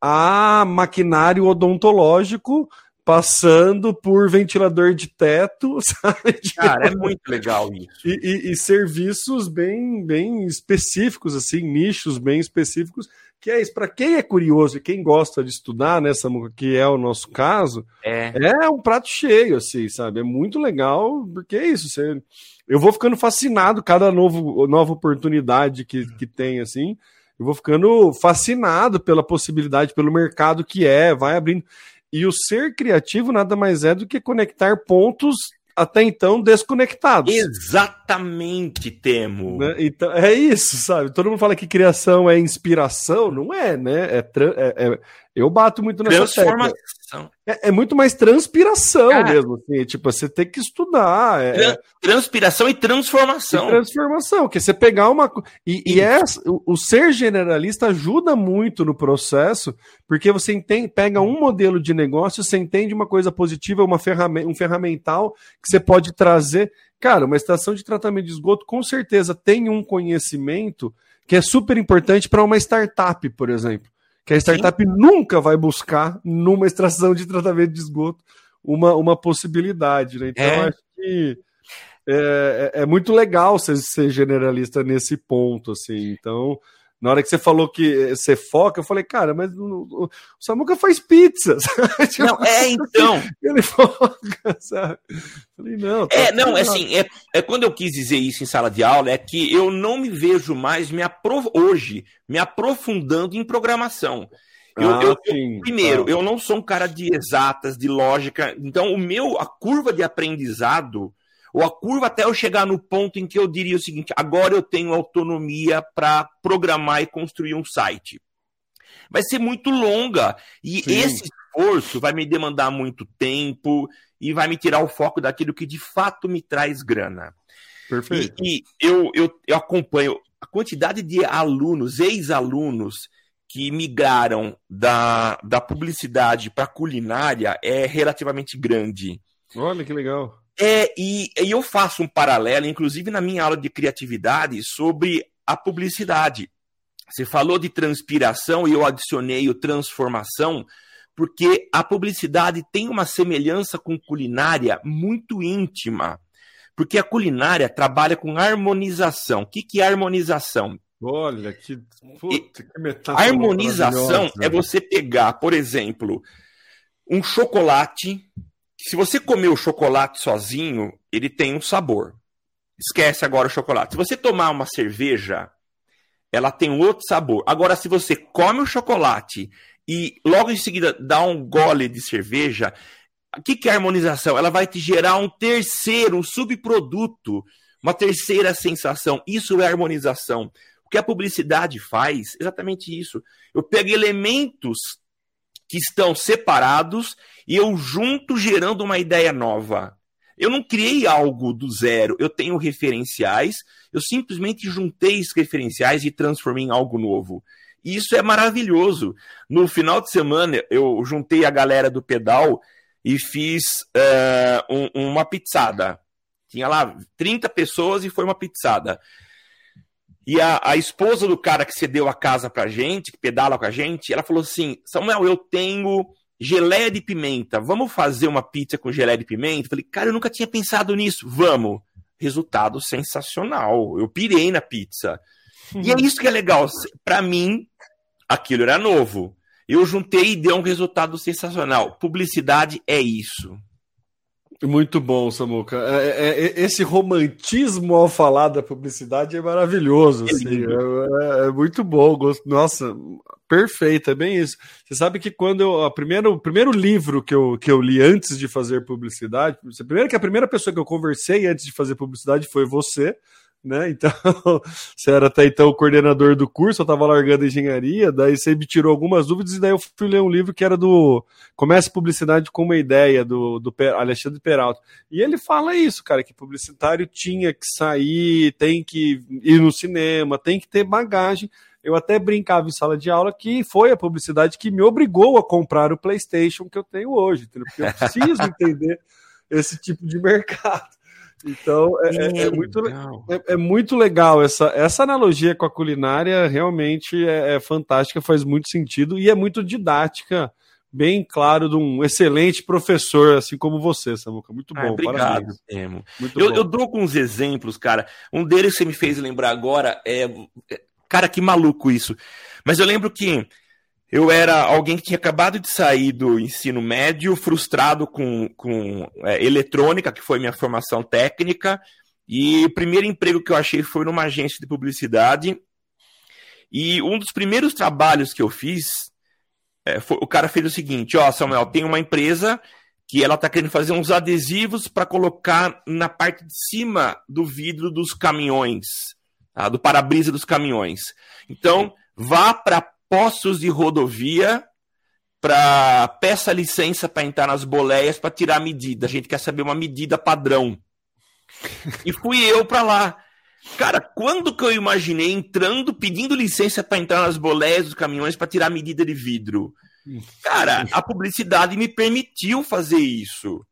a 0.00 0.64
maquinário 0.66 1.46
odontológico 1.46 2.68
passando 3.04 3.92
por 3.92 4.30
ventilador 4.30 4.94
de 4.94 5.08
teto, 5.08 5.78
sabe? 5.82 6.40
Cara, 6.54 6.88
é 6.88 6.94
muito 6.94 7.22
legal 7.28 7.72
isso. 7.72 8.06
E, 8.06 8.20
e, 8.22 8.52
e, 8.52 8.56
serviços 8.56 9.48
bem, 9.48 10.04
bem 10.04 10.46
específicos, 10.46 11.34
assim, 11.34 11.60
nichos 11.60 12.18
bem 12.18 12.38
específicos, 12.38 13.08
que 13.40 13.50
é 13.50 13.60
isso. 13.60 13.74
Para 13.74 13.88
quem 13.88 14.14
é 14.14 14.22
curioso 14.22 14.76
e 14.76 14.80
quem 14.80 15.02
gosta 15.02 15.42
de 15.42 15.50
estudar, 15.50 16.00
né, 16.00 16.14
Samuca, 16.14 16.52
que 16.54 16.76
é 16.76 16.86
o 16.86 16.98
nosso 16.98 17.28
caso, 17.30 17.84
é. 18.04 18.32
é 18.36 18.68
um 18.68 18.80
prato 18.80 19.08
cheio, 19.08 19.56
assim, 19.56 19.88
sabe? 19.88 20.20
É 20.20 20.22
muito 20.22 20.58
legal, 20.58 21.26
porque 21.34 21.56
é 21.56 21.66
isso. 21.66 21.88
Você... 21.88 22.22
Eu 22.68 22.78
vou 22.78 22.92
ficando 22.92 23.16
fascinado 23.16 23.82
cada 23.82 24.12
novo, 24.12 24.66
nova 24.68 24.92
oportunidade 24.92 25.84
que, 25.84 26.06
que 26.16 26.26
tem, 26.26 26.60
assim 26.60 26.96
eu 27.40 27.46
vou 27.46 27.54
ficando 27.54 28.12
fascinado 28.12 29.00
pela 29.00 29.22
possibilidade, 29.22 29.94
pelo 29.94 30.12
mercado 30.12 30.62
que 30.62 30.86
é, 30.86 31.14
vai 31.14 31.36
abrindo. 31.36 31.64
E 32.12 32.26
o 32.26 32.32
ser 32.32 32.74
criativo 32.74 33.32
nada 33.32 33.56
mais 33.56 33.82
é 33.82 33.94
do 33.94 34.06
que 34.06 34.20
conectar 34.20 34.76
pontos 34.76 35.36
até 35.74 36.02
então 36.02 36.38
desconectados. 36.38 37.34
Exatamente, 37.34 38.90
Temo. 38.90 39.56
Né? 39.58 39.76
Então, 39.78 40.12
é 40.12 40.34
isso, 40.34 40.76
sabe? 40.76 41.14
Todo 41.14 41.30
mundo 41.30 41.38
fala 41.38 41.56
que 41.56 41.66
criação 41.66 42.28
é 42.28 42.38
inspiração, 42.38 43.30
não 43.30 43.54
é, 43.54 43.74
né? 43.74 44.18
É, 44.18 44.18
é, 44.18 44.86
é 44.92 45.00
eu 45.34 45.48
bato 45.48 45.82
muito 45.82 46.02
nessa 46.02 46.18
Transformação. 46.18 47.30
É, 47.46 47.68
é, 47.68 47.70
muito 47.70 47.94
mais 47.94 48.14
transpiração 48.14 49.10
Cara, 49.10 49.32
mesmo, 49.32 49.54
assim. 49.54 49.84
Tipo, 49.84 50.10
você 50.10 50.28
tem 50.28 50.48
que 50.48 50.58
estudar. 50.60 51.42
É, 51.42 51.70
é, 51.70 51.78
transpiração 52.00 52.68
e 52.68 52.74
transformação. 52.74 53.66
E 53.66 53.70
transformação, 53.70 54.48
que 54.48 54.60
você 54.60 54.74
pegar 54.74 55.08
uma. 55.08 55.30
E, 55.64 55.82
e 55.86 56.00
é, 56.00 56.20
o, 56.46 56.72
o, 56.72 56.76
ser 56.76 57.12
generalista 57.12 57.86
ajuda 57.86 58.34
muito 58.34 58.84
no 58.84 58.94
processo, 58.94 59.74
porque 60.06 60.32
você 60.32 60.52
entende, 60.52 60.88
pega 60.88 61.20
um 61.20 61.38
modelo 61.38 61.80
de 61.80 61.94
negócio, 61.94 62.42
você 62.42 62.56
entende 62.56 62.92
uma 62.92 63.06
coisa 63.06 63.30
positiva, 63.30 63.84
uma 63.84 63.98
ferramenta, 63.98 64.48
um 64.48 64.54
ferramental 64.54 65.32
que 65.62 65.70
você 65.70 65.78
pode 65.78 66.12
trazer. 66.12 66.72
Cara, 66.98 67.24
uma 67.24 67.36
estação 67.36 67.74
de 67.74 67.84
tratamento 67.84 68.26
de 68.26 68.32
esgoto 68.32 68.66
com 68.66 68.82
certeza 68.82 69.34
tem 69.34 69.68
um 69.68 69.82
conhecimento 69.82 70.92
que 71.26 71.36
é 71.36 71.40
super 71.40 71.76
importante 71.76 72.28
para 72.28 72.42
uma 72.42 72.56
startup, 72.56 73.28
por 73.30 73.48
exemplo 73.48 73.90
que 74.24 74.34
a 74.34 74.36
startup 74.36 74.82
Sim. 74.82 74.90
nunca 74.96 75.40
vai 75.40 75.56
buscar 75.56 76.20
numa 76.24 76.66
extração 76.66 77.14
de 77.14 77.26
tratamento 77.26 77.72
de 77.72 77.80
esgoto 77.80 78.22
uma, 78.62 78.94
uma 78.94 79.16
possibilidade. 79.16 80.18
Né? 80.18 80.28
Então, 80.28 80.44
é. 80.44 80.68
acho 80.68 80.78
que 80.94 81.38
é, 82.08 82.72
é, 82.74 82.82
é, 82.82 82.86
muito 82.86 83.12
legal 83.12 83.58
ser, 83.58 83.76
ser 83.76 84.10
generalista 84.10 84.82
nesse 84.82 85.16
ponto. 85.16 85.72
Assim. 85.72 86.12
Então, 86.18 86.58
na 87.00 87.10
hora 87.10 87.22
que 87.22 87.28
você 87.28 87.38
falou 87.38 87.70
que 87.70 88.10
você 88.10 88.36
foca, 88.36 88.80
eu 88.80 88.84
falei, 88.84 89.02
cara, 89.02 89.32
mas 89.32 89.50
o, 89.56 89.86
o 89.90 90.10
Samuca 90.38 90.76
faz 90.76 91.00
pizza. 91.00 91.56
Tipo, 92.10 92.26
não, 92.26 92.44
é 92.44 92.68
então. 92.68 93.22
Ele 93.42 93.62
foca, 93.62 94.56
sabe? 94.60 94.98
Falei, 95.56 95.76
não. 95.78 96.06
Tá 96.06 96.16
é, 96.16 96.32
não, 96.32 96.56
é 96.56 96.60
assim, 96.60 96.94
é, 96.94 97.06
é 97.34 97.40
quando 97.40 97.62
eu 97.62 97.72
quis 97.72 97.90
dizer 97.92 98.18
isso 98.18 98.42
em 98.42 98.46
sala 98.46 98.70
de 98.70 98.84
aula, 98.84 99.10
é 99.10 99.16
que 99.16 99.50
eu 99.52 99.70
não 99.70 99.96
me 99.96 100.10
vejo 100.10 100.54
mais 100.54 100.90
me 100.90 101.02
aprof... 101.02 101.46
hoje 101.54 102.04
me 102.28 102.38
aprofundando 102.38 103.34
em 103.34 103.44
programação. 103.44 104.28
Eu, 104.76 104.94
ah, 104.94 105.02
eu, 105.02 105.10
eu, 105.10 105.60
primeiro, 105.60 106.04
tá. 106.04 106.10
eu 106.10 106.22
não 106.22 106.38
sou 106.38 106.58
um 106.58 106.62
cara 106.62 106.86
de 106.86 107.14
exatas, 107.14 107.76
de 107.76 107.88
lógica, 107.88 108.54
então 108.58 108.92
o 108.92 108.98
meu, 108.98 109.38
a 109.38 109.46
curva 109.46 109.92
de 109.92 110.02
aprendizado 110.02 111.12
ou 111.52 111.62
a 111.62 111.70
curva 111.70 112.06
até 112.06 112.24
eu 112.24 112.34
chegar 112.34 112.66
no 112.66 112.78
ponto 112.78 113.18
em 113.18 113.26
que 113.26 113.38
eu 113.38 113.46
diria 113.46 113.76
o 113.76 113.80
seguinte: 113.80 114.12
agora 114.16 114.54
eu 114.54 114.62
tenho 114.62 114.92
autonomia 114.92 115.82
para 115.94 116.28
programar 116.42 117.02
e 117.02 117.06
construir 117.06 117.54
um 117.54 117.64
site. 117.64 118.20
Vai 119.10 119.22
ser 119.22 119.38
muito 119.38 119.70
longa 119.70 120.36
e 120.62 120.82
Sim. 120.82 120.98
esse 120.98 121.24
esforço 121.24 122.00
vai 122.00 122.12
me 122.12 122.26
demandar 122.26 122.70
muito 122.70 123.04
tempo 123.18 123.88
e 124.20 124.32
vai 124.32 124.48
me 124.48 124.56
tirar 124.56 124.82
o 124.82 124.88
foco 124.88 125.20
daquilo 125.20 125.54
que 125.54 125.66
de 125.66 125.78
fato 125.78 126.28
me 126.28 126.42
traz 126.42 126.82
grana. 126.82 127.34
Perfeito. 127.88 128.42
E, 128.44 128.58
e 128.58 128.64
eu, 128.80 129.10
eu, 129.14 129.30
eu 129.46 129.56
acompanho 129.56 130.16
a 130.40 130.46
quantidade 130.46 131.02
de 131.02 131.24
alunos, 131.24 131.98
ex-alunos, 131.98 133.08
que 133.48 133.70
migraram 133.72 134.56
da, 134.68 135.36
da 135.42 135.60
publicidade 135.60 136.50
para 136.50 136.68
culinária 136.68 137.58
é 137.62 137.84
relativamente 137.84 138.56
grande. 138.56 139.20
Olha 139.56 139.84
que 139.84 139.92
legal. 139.92 140.39
É, 140.58 140.92
e, 140.96 141.30
e 141.40 141.50
eu 141.50 141.62
faço 141.62 142.02
um 142.02 142.08
paralelo, 142.08 142.66
inclusive 142.66 143.10
na 143.10 143.20
minha 143.20 143.44
aula 143.44 143.56
de 143.56 143.68
criatividade, 143.68 144.62
sobre 144.62 145.24
a 145.46 145.56
publicidade. 145.56 146.50
Você 147.10 147.24
falou 147.24 147.58
de 147.58 147.68
transpiração 147.68 148.68
e 148.68 148.72
eu 148.72 148.84
adicionei 148.84 149.48
o 149.48 149.54
transformação, 149.54 150.64
porque 151.16 151.68
a 151.72 151.82
publicidade 151.82 152.62
tem 152.72 152.88
uma 152.88 153.04
semelhança 153.04 153.78
com 153.78 153.98
culinária 153.98 154.80
muito 154.84 155.42
íntima. 155.42 156.20
Porque 156.76 156.98
a 156.98 157.02
culinária 157.02 157.68
trabalha 157.68 158.16
com 158.16 158.38
harmonização. 158.38 159.42
O 159.42 159.46
que, 159.46 159.62
que 159.62 159.80
é 159.80 159.86
harmonização? 159.86 160.78
Olha, 161.02 161.52
que, 161.52 161.78
puta, 162.18 162.62
que 162.62 162.80
metáfora. 162.80 163.26
Harmonização 163.26 164.30
é 164.40 164.48
você 164.48 164.80
pegar, 164.80 165.34
por 165.34 165.52
exemplo, 165.52 166.22
um 167.10 167.22
chocolate. 167.22 168.24
Se 168.88 168.96
você 168.96 169.20
comer 169.20 169.48
o 169.48 169.56
chocolate 169.56 170.20
sozinho, 170.20 170.92
ele 171.12 171.28
tem 171.28 171.54
um 171.54 171.60
sabor. 171.60 172.14
Esquece 172.78 173.24
agora 173.24 173.46
o 173.46 173.50
chocolate. 173.50 173.92
Se 173.92 173.96
você 173.96 174.16
tomar 174.16 174.50
uma 174.50 174.66
cerveja, 174.66 175.50
ela 176.32 176.50
tem 176.50 176.70
um 176.70 176.80
outro 176.80 177.04
sabor. 177.06 177.44
Agora, 177.46 177.76
se 177.76 177.88
você 177.88 178.16
come 178.16 178.60
o 178.60 178.66
chocolate 178.66 179.50
e 179.86 180.14
logo 180.24 180.50
em 180.50 180.56
seguida 180.56 180.94
dá 180.94 181.20
um 181.22 181.44
gole 181.46 181.88
de 181.88 182.00
cerveja, 182.00 182.72
o 183.36 183.42
que, 183.42 183.54
que 183.54 183.68
é 183.68 183.72
harmonização? 183.72 184.38
Ela 184.38 184.50
vai 184.50 184.66
te 184.66 184.78
gerar 184.78 185.16
um 185.16 185.28
terceiro, 185.28 186.16
um 186.16 186.22
subproduto, 186.22 187.44
uma 187.82 187.92
terceira 187.92 188.54
sensação. 188.54 189.22
Isso 189.26 189.60
é 189.60 189.66
harmonização. 189.66 190.50
O 190.84 190.88
que 190.88 190.98
a 190.98 191.02
publicidade 191.02 191.78
faz, 191.78 192.36
exatamente 192.40 192.98
isso. 192.98 193.22
Eu 193.54 193.62
pego 193.62 193.90
elementos 193.90 194.78
que 195.70 195.78
estão 195.78 196.16
separados 196.16 197.16
e 197.46 197.54
eu 197.54 197.76
junto 197.76 198.36
gerando 198.36 198.82
uma 198.82 198.98
ideia 198.98 199.32
nova. 199.32 199.96
Eu 200.36 200.50
não 200.50 200.64
criei 200.64 201.06
algo 201.06 201.52
do 201.52 201.70
zero, 201.70 202.16
eu 202.18 202.28
tenho 202.28 202.56
referenciais, 202.56 203.58
eu 203.92 204.00
simplesmente 204.00 204.68
juntei 204.68 205.20
esses 205.20 205.32
referenciais 205.32 206.04
e 206.04 206.10
transformei 206.10 206.64
em 206.64 206.72
algo 206.72 206.98
novo. 206.98 207.44
E 207.84 207.94
isso 207.94 208.16
é 208.16 208.22
maravilhoso. 208.22 209.14
No 209.48 209.68
final 209.68 210.00
de 210.00 210.10
semana, 210.10 210.60
eu 210.70 211.04
juntei 211.04 211.44
a 211.44 211.50
galera 211.50 211.88
do 211.88 212.02
pedal 212.02 212.60
e 213.04 213.16
fiz 213.20 213.82
uh, 213.96 214.90
um, 214.94 215.10
uma 215.10 215.24
pizzada. 215.24 216.00
Tinha 216.48 216.66
lá 216.66 216.96
30 217.16 217.48
pessoas 217.48 218.04
e 218.04 218.10
foi 218.10 218.24
uma 218.24 218.34
pizzada. 218.34 218.98
E 220.30 220.40
a, 220.40 220.60
a 220.62 220.76
esposa 220.76 221.26
do 221.26 221.36
cara 221.36 221.64
que 221.64 221.72
cedeu 221.72 222.08
a 222.08 222.14
casa 222.14 222.48
pra 222.48 222.68
gente, 222.68 223.10
que 223.10 223.18
pedala 223.18 223.58
com 223.58 223.64
a 223.64 223.70
gente, 223.72 224.12
ela 224.12 224.22
falou 224.22 224.42
assim: 224.44 224.76
Samuel, 224.86 225.24
eu 225.24 225.36
tenho 225.36 226.06
geleia 226.40 226.88
de 226.88 227.00
pimenta, 227.00 227.60
vamos 227.60 227.90
fazer 227.90 228.28
uma 228.28 228.40
pizza 228.40 228.78
com 228.78 228.92
geleia 228.92 229.18
de 229.18 229.24
pimenta? 229.24 229.66
Eu 229.66 229.70
falei, 229.70 229.84
cara, 229.90 230.08
eu 230.08 230.12
nunca 230.12 230.30
tinha 230.30 230.46
pensado 230.46 230.94
nisso, 230.94 231.28
vamos. 231.28 231.80
Resultado 232.16 232.80
sensacional. 232.80 233.98
Eu 233.98 234.08
pirei 234.08 234.52
na 234.52 234.60
pizza. 234.60 235.18
E 235.74 235.90
é 235.90 235.96
isso 236.00 236.20
que 236.20 236.28
é 236.28 236.30
legal. 236.30 236.68
Para 237.04 237.20
mim, 237.20 237.66
aquilo 238.28 238.62
era 238.62 238.78
novo. 238.78 239.36
Eu 239.66 239.84
juntei 239.84 240.34
e 240.34 240.36
deu 240.36 240.54
um 240.54 240.62
resultado 240.62 241.18
sensacional. 241.18 241.98
Publicidade 241.98 242.80
é 242.86 243.00
isso. 243.00 243.58
Muito 244.62 245.00
bom, 245.00 245.30
Samuca. 245.30 245.76
É, 245.76 246.08
é, 246.08 246.28
é, 246.28 246.60
esse 246.60 246.82
romantismo 246.82 247.94
ao 247.94 248.08
falar 248.08 248.48
da 248.48 248.62
publicidade 248.62 249.34
é 249.34 249.40
maravilhoso. 249.40 250.26
Assim, 250.26 250.64
é, 250.66 251.46
é, 251.46 251.50
muito 251.50 251.82
bom. 251.82 252.18
Nossa, 252.44 252.94
perfeito, 253.48 254.10
é 254.10 254.14
bem 254.14 254.36
isso. 254.36 254.58
Você 254.84 254.94
sabe 254.94 255.18
que 255.18 255.30
quando 255.30 255.62
eu. 255.62 255.82
A 255.82 255.90
primeira, 255.90 256.28
o 256.28 256.38
primeiro 256.38 256.70
livro 256.72 257.22
que 257.22 257.34
eu, 257.34 257.56
que 257.56 257.70
eu 257.70 257.80
li 257.80 258.02
antes 258.02 258.38
de 258.38 258.46
fazer 258.48 258.84
publicidade, 258.84 259.56
primeiro 259.86 260.10
que 260.10 260.16
a 260.16 260.20
primeira 260.20 260.46
pessoa 260.46 260.74
que 260.74 260.80
eu 260.80 260.84
conversei 260.84 261.46
antes 261.46 261.64
de 261.64 261.72
fazer 261.72 261.94
publicidade 261.94 262.46
foi 262.46 262.66
você 262.66 263.16
né? 263.62 263.90
Então, 263.90 264.10
você 264.96 265.10
era 265.10 265.26
até 265.26 265.44
então 265.44 265.68
o 265.68 265.74
coordenador 265.74 266.34
do 266.34 266.48
curso, 266.48 266.80
eu 266.80 266.84
estava 266.84 267.06
largando 267.06 267.46
engenharia, 267.46 268.10
daí 268.10 268.36
você 268.36 268.54
me 268.54 268.66
tirou 268.66 268.90
algumas 268.90 269.26
dúvidas, 269.26 269.54
e 269.54 269.60
daí 269.60 269.70
eu 269.70 269.78
fui 269.78 270.08
ler 270.08 270.22
um 270.22 270.30
livro 270.30 270.54
que 270.54 270.64
era 270.64 270.76
do 270.76 271.24
Comece 271.54 271.92
Publicidade 271.92 272.50
com 272.50 272.64
uma 272.64 272.76
Ideia, 272.76 273.24
do, 273.24 273.58
do 273.58 273.74
Alexandre 273.96 274.40
Peralta. 274.40 274.80
E 275.10 275.20
ele 275.20 275.36
fala 275.36 275.74
isso, 275.74 276.02
cara, 276.02 276.24
que 276.24 276.32
publicitário 276.32 277.06
tinha 277.06 277.52
que 277.52 277.66
sair, 277.76 278.52
tem 278.52 278.82
que 278.82 279.22
ir 279.42 279.60
no 279.60 279.70
cinema, 279.70 280.38
tem 280.38 280.58
que 280.58 280.68
ter 280.68 280.84
bagagem. 280.84 281.50
Eu 281.82 281.94
até 281.94 282.18
brincava 282.18 282.68
em 282.68 282.72
sala 282.72 282.96
de 282.96 283.10
aula 283.10 283.32
que 283.32 283.64
foi 283.64 283.90
a 283.90 283.96
publicidade 283.96 284.58
que 284.58 284.70
me 284.70 284.82
obrigou 284.82 285.38
a 285.38 285.46
comprar 285.46 285.92
o 285.92 285.98
PlayStation 285.98 286.68
que 286.68 286.76
eu 286.76 286.84
tenho 286.84 287.12
hoje, 287.12 287.44
entendeu? 287.44 287.66
porque 287.66 287.82
eu 287.82 287.92
preciso 287.92 288.42
entender 288.44 289.00
esse 289.50 289.78
tipo 289.78 290.06
de 290.06 290.18
mercado. 290.18 290.99
Então 291.44 291.92
é, 292.04 292.16
é, 292.16 292.42
é 292.42 292.50
muito, 292.50 292.80
é, 293.28 293.52
é, 293.52 293.56
muito 293.56 293.96
legal 293.96 294.42
essa, 294.42 294.66
essa 294.74 295.04
analogia 295.04 295.54
com 295.54 295.64
a 295.64 295.70
culinária 295.70 296.46
realmente 296.46 297.26
é, 297.26 297.54
é, 297.54 297.60
fantástica, 297.60 298.20
faz 298.20 298.44
muito 298.44 298.68
sentido 298.68 299.18
e 299.18 299.30
é 299.30 299.34
muito 299.34 299.64
didática, 299.64 300.52
bem 300.92 301.24
claro, 301.26 301.68
de 301.68 301.76
um 301.76 302.04
excelente 302.04 302.62
professor, 302.62 303.38
assim 303.38 303.56
como 303.56 303.80
você, 303.80 304.16
Samuca. 304.16 304.52
Muito 304.52 304.74
ah, 304.76 304.82
bom. 304.82 304.88
Ah, 304.88 304.92
obrigado, 304.92 305.54
Temo. 305.66 306.04
Eu, 306.36 306.54
eu, 306.54 306.64
dou 306.64 306.82
alguns 306.82 307.16
exemplos, 307.16 307.78
cara. 307.78 308.06
Um 308.32 308.44
deles 308.44 308.72
que 308.72 308.78
você 308.78 308.84
me 308.84 308.92
fez 308.92 309.16
lembrar 309.18 309.50
agora 309.50 310.00
é. 310.06 310.24
é 310.70 310.80
cara, 311.08 311.28
que 311.28 311.40
maluco 311.40 311.90
isso. 311.90 312.14
Mas 312.64 312.78
eu 312.78 312.86
lembro 312.86 313.10
que 313.10 313.46
eu 314.10 314.30
era 314.30 314.62
alguém 314.62 314.96
que 314.96 315.04
tinha 315.04 315.16
acabado 315.16 315.60
de 315.60 315.68
sair 315.68 316.10
do 316.10 316.38
ensino 316.40 316.82
médio, 316.82 317.36
frustrado 317.36 318.06
com, 318.06 318.48
com 318.56 319.08
é, 319.24 319.44
eletrônica, 319.44 320.10
que 320.10 320.20
foi 320.20 320.40
minha 320.40 320.52
formação 320.52 321.02
técnica, 321.02 321.80
e 322.26 322.64
o 322.64 322.74
primeiro 322.74 323.06
emprego 323.06 323.42
que 323.42 323.52
eu 323.52 323.56
achei 323.56 323.82
foi 323.82 324.04
numa 324.04 324.22
agência 324.22 324.58
de 324.60 324.66
publicidade. 324.66 325.56
E 326.72 327.00
um 327.02 327.18
dos 327.18 327.32
primeiros 327.32 327.72
trabalhos 327.72 328.32
que 328.32 328.42
eu 328.42 328.48
fiz, 328.48 328.86
é, 329.84 330.00
foi, 330.00 330.18
o 330.20 330.26
cara 330.26 330.48
fez 330.48 330.66
o 330.66 330.70
seguinte: 330.70 331.16
Ó, 331.16 331.30
Samuel, 331.30 331.66
tem 331.66 331.84
uma 331.84 331.98
empresa 331.98 332.60
que 333.08 333.24
ela 333.24 333.34
está 333.34 333.48
querendo 333.48 333.70
fazer 333.70 333.92
uns 333.92 334.10
adesivos 334.10 334.86
para 334.86 335.06
colocar 335.06 335.82
na 335.86 336.08
parte 336.08 336.44
de 336.44 336.52
cima 336.68 337.20
do 337.28 337.44
vidro 337.44 337.90
dos 337.90 338.12
caminhões, 338.12 338.86
tá? 339.52 339.68
do 339.68 339.80
para-brisa 339.80 340.30
dos 340.30 340.44
caminhões. 340.44 341.00
Então, 341.48 341.92
vá 342.16 342.54
para 342.54 342.88
postos 343.10 343.58
de 343.58 343.68
rodovia 343.68 344.64
para 345.40 346.06
peça 346.20 346.52
licença 346.52 347.08
para 347.08 347.24
entrar 347.24 347.48
nas 347.48 347.64
boleias 347.64 348.18
para 348.18 348.30
tirar 348.30 348.56
a 348.58 348.60
medida. 348.60 349.06
A 349.06 349.08
gente 349.08 349.26
quer 349.28 349.38
saber 349.38 349.62
uma 349.62 349.74
medida 349.74 350.16
padrão. 350.16 350.78
E 352.06 352.12
fui 352.12 352.38
eu 352.44 352.64
para 352.64 352.80
lá. 352.80 353.18
Cara, 353.76 354.00
quando 354.00 354.56
que 354.56 354.64
eu 354.64 354.72
imaginei 354.72 355.32
entrando, 355.32 355.92
pedindo 355.92 356.34
licença 356.34 356.82
para 356.82 356.96
entrar 356.96 357.22
nas 357.22 357.36
boleias 357.36 357.86
dos 357.86 357.94
caminhões 357.94 358.36
para 358.36 358.46
tirar 358.46 358.66
a 358.66 358.70
medida 358.70 359.04
de 359.04 359.12
vidro? 359.12 359.74
Cara, 360.42 360.86
a 360.92 361.02
publicidade 361.02 361.76
me 361.76 361.88
permitiu 361.88 362.62
fazer 362.62 362.98
isso. 362.98 363.66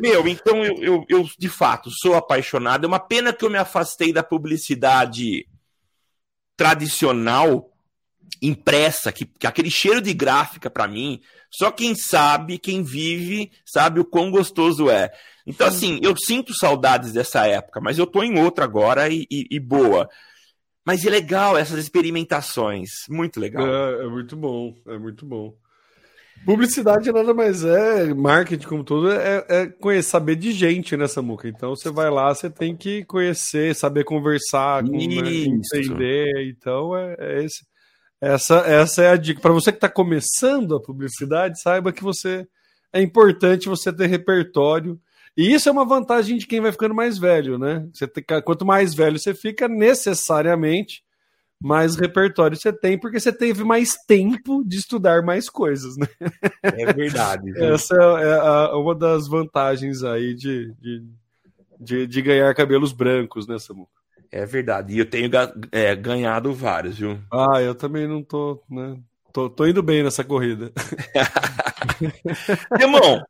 Meu, 0.00 0.26
então 0.26 0.64
eu, 0.64 0.76
eu, 0.82 1.04
eu, 1.08 1.28
de 1.38 1.48
fato 1.48 1.90
sou 1.90 2.14
apaixonado. 2.14 2.84
É 2.84 2.88
uma 2.88 3.00
pena 3.00 3.32
que 3.32 3.44
eu 3.44 3.50
me 3.50 3.58
afastei 3.58 4.12
da 4.12 4.22
publicidade 4.22 5.46
tradicional 6.56 7.69
impressa, 8.40 9.12
que, 9.12 9.24
que 9.24 9.46
aquele 9.46 9.70
cheiro 9.70 10.00
de 10.00 10.12
gráfica 10.12 10.70
para 10.70 10.88
mim, 10.88 11.20
só 11.50 11.70
quem 11.70 11.94
sabe, 11.94 12.58
quem 12.58 12.82
vive, 12.82 13.50
sabe 13.64 14.00
o 14.00 14.04
quão 14.04 14.30
gostoso 14.30 14.88
é. 14.88 15.10
Então, 15.46 15.66
assim, 15.66 15.98
eu 16.02 16.14
sinto 16.16 16.54
saudades 16.54 17.12
dessa 17.12 17.46
época, 17.46 17.80
mas 17.80 17.98
eu 17.98 18.06
tô 18.06 18.22
em 18.22 18.38
outra 18.38 18.64
agora 18.64 19.08
e, 19.08 19.26
e, 19.30 19.46
e 19.50 19.58
boa. 19.58 20.08
Mas 20.84 21.04
é 21.04 21.10
legal 21.10 21.56
essas 21.56 21.78
experimentações, 21.78 22.88
muito 23.08 23.40
legal. 23.40 23.66
É, 23.66 24.04
é, 24.04 24.08
muito 24.08 24.36
bom, 24.36 24.76
é 24.86 24.98
muito 24.98 25.26
bom. 25.26 25.54
Publicidade 26.44 27.12
nada 27.12 27.34
mais 27.34 27.64
é, 27.64 28.14
marketing 28.14 28.66
como 28.66 28.82
tudo, 28.82 29.10
é, 29.12 29.44
é 29.46 29.66
conhecer, 29.66 30.08
saber 30.08 30.36
de 30.36 30.52
gente 30.52 30.96
nessa 30.96 31.20
muca. 31.20 31.46
Então 31.46 31.76
você 31.76 31.90
vai 31.90 32.10
lá, 32.10 32.34
você 32.34 32.48
tem 32.48 32.74
que 32.74 33.04
conhecer, 33.04 33.74
saber 33.74 34.04
conversar, 34.04 34.82
com, 34.82 34.90
né, 34.90 35.06
entender. 35.06 36.48
Então 36.48 36.96
é, 36.96 37.14
é 37.18 37.44
esse. 37.44 37.69
Essa, 38.20 38.58
essa 38.66 39.02
é 39.02 39.10
a 39.10 39.16
dica. 39.16 39.40
Para 39.40 39.52
você 39.52 39.72
que 39.72 39.78
está 39.78 39.88
começando 39.88 40.76
a 40.76 40.82
publicidade, 40.82 41.60
saiba 41.60 41.92
que 41.92 42.02
você 42.02 42.46
é 42.92 43.00
importante 43.00 43.68
você 43.68 43.92
ter 43.92 44.06
repertório. 44.06 45.00
E 45.36 45.52
isso 45.54 45.68
é 45.68 45.72
uma 45.72 45.86
vantagem 45.86 46.36
de 46.36 46.46
quem 46.46 46.60
vai 46.60 46.72
ficando 46.72 46.94
mais 46.94 47.16
velho, 47.16 47.58
né? 47.58 47.88
Você 47.92 48.06
tem, 48.06 48.24
quanto 48.44 48.66
mais 48.66 48.94
velho 48.94 49.18
você 49.18 49.32
fica, 49.32 49.68
necessariamente 49.68 51.02
mais 51.62 51.94
repertório 51.94 52.56
você 52.56 52.72
tem, 52.72 52.98
porque 52.98 53.20
você 53.20 53.30
teve 53.30 53.62
mais 53.62 53.90
tempo 54.06 54.64
de 54.64 54.78
estudar 54.78 55.22
mais 55.22 55.50
coisas, 55.50 55.94
né? 55.96 56.06
É 56.62 56.92
verdade. 56.92 57.52
Essa 57.62 57.94
é, 57.94 58.32
a, 58.40 58.76
uma 58.78 58.94
das 58.94 59.28
vantagens 59.28 60.02
aí 60.02 60.34
de, 60.34 60.72
de, 60.80 61.04
de, 61.78 62.06
de 62.06 62.22
ganhar 62.22 62.54
cabelos 62.54 62.92
brancos, 62.92 63.46
né, 63.46 63.58
Samuca? 63.58 63.99
É 64.32 64.46
verdade. 64.46 64.94
E 64.94 64.98
eu 64.98 65.06
tenho 65.06 65.30
é, 65.72 65.94
ganhado 65.96 66.54
vários, 66.54 66.98
viu? 66.98 67.18
Ah, 67.32 67.60
eu 67.60 67.74
também 67.74 68.06
não 68.06 68.22
tô, 68.22 68.62
né? 68.70 68.96
Tô, 69.32 69.48
tô 69.48 69.66
indo 69.66 69.82
bem 69.82 70.02
nessa 70.02 70.24
corrida. 70.24 70.72
Irmão, 72.80 73.22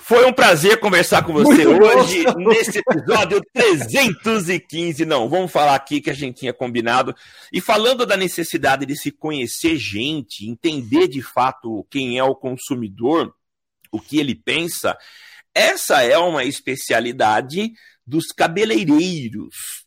Foi 0.00 0.24
um 0.24 0.32
prazer 0.32 0.78
conversar 0.78 1.24
com 1.24 1.32
você 1.32 1.66
Muito 1.66 1.84
hoje, 1.84 2.24
nesse 2.36 2.78
episódio 2.78 3.42
315. 3.52 5.04
Não, 5.04 5.28
vamos 5.28 5.50
falar 5.50 5.74
aqui 5.74 6.00
que 6.00 6.08
a 6.08 6.14
gente 6.14 6.38
tinha 6.38 6.52
combinado. 6.52 7.14
E 7.52 7.60
falando 7.60 8.06
da 8.06 8.16
necessidade 8.16 8.86
de 8.86 8.96
se 8.96 9.10
conhecer 9.10 9.76
gente, 9.76 10.48
entender 10.48 11.08
de 11.08 11.20
fato 11.20 11.84
quem 11.90 12.16
é 12.16 12.22
o 12.22 12.34
consumidor, 12.34 13.34
o 13.90 14.00
que 14.00 14.18
ele 14.18 14.36
pensa, 14.36 14.96
essa 15.52 16.00
é 16.02 16.16
uma 16.16 16.44
especialidade 16.44 17.72
dos 18.06 18.28
cabeleireiros. 18.28 19.84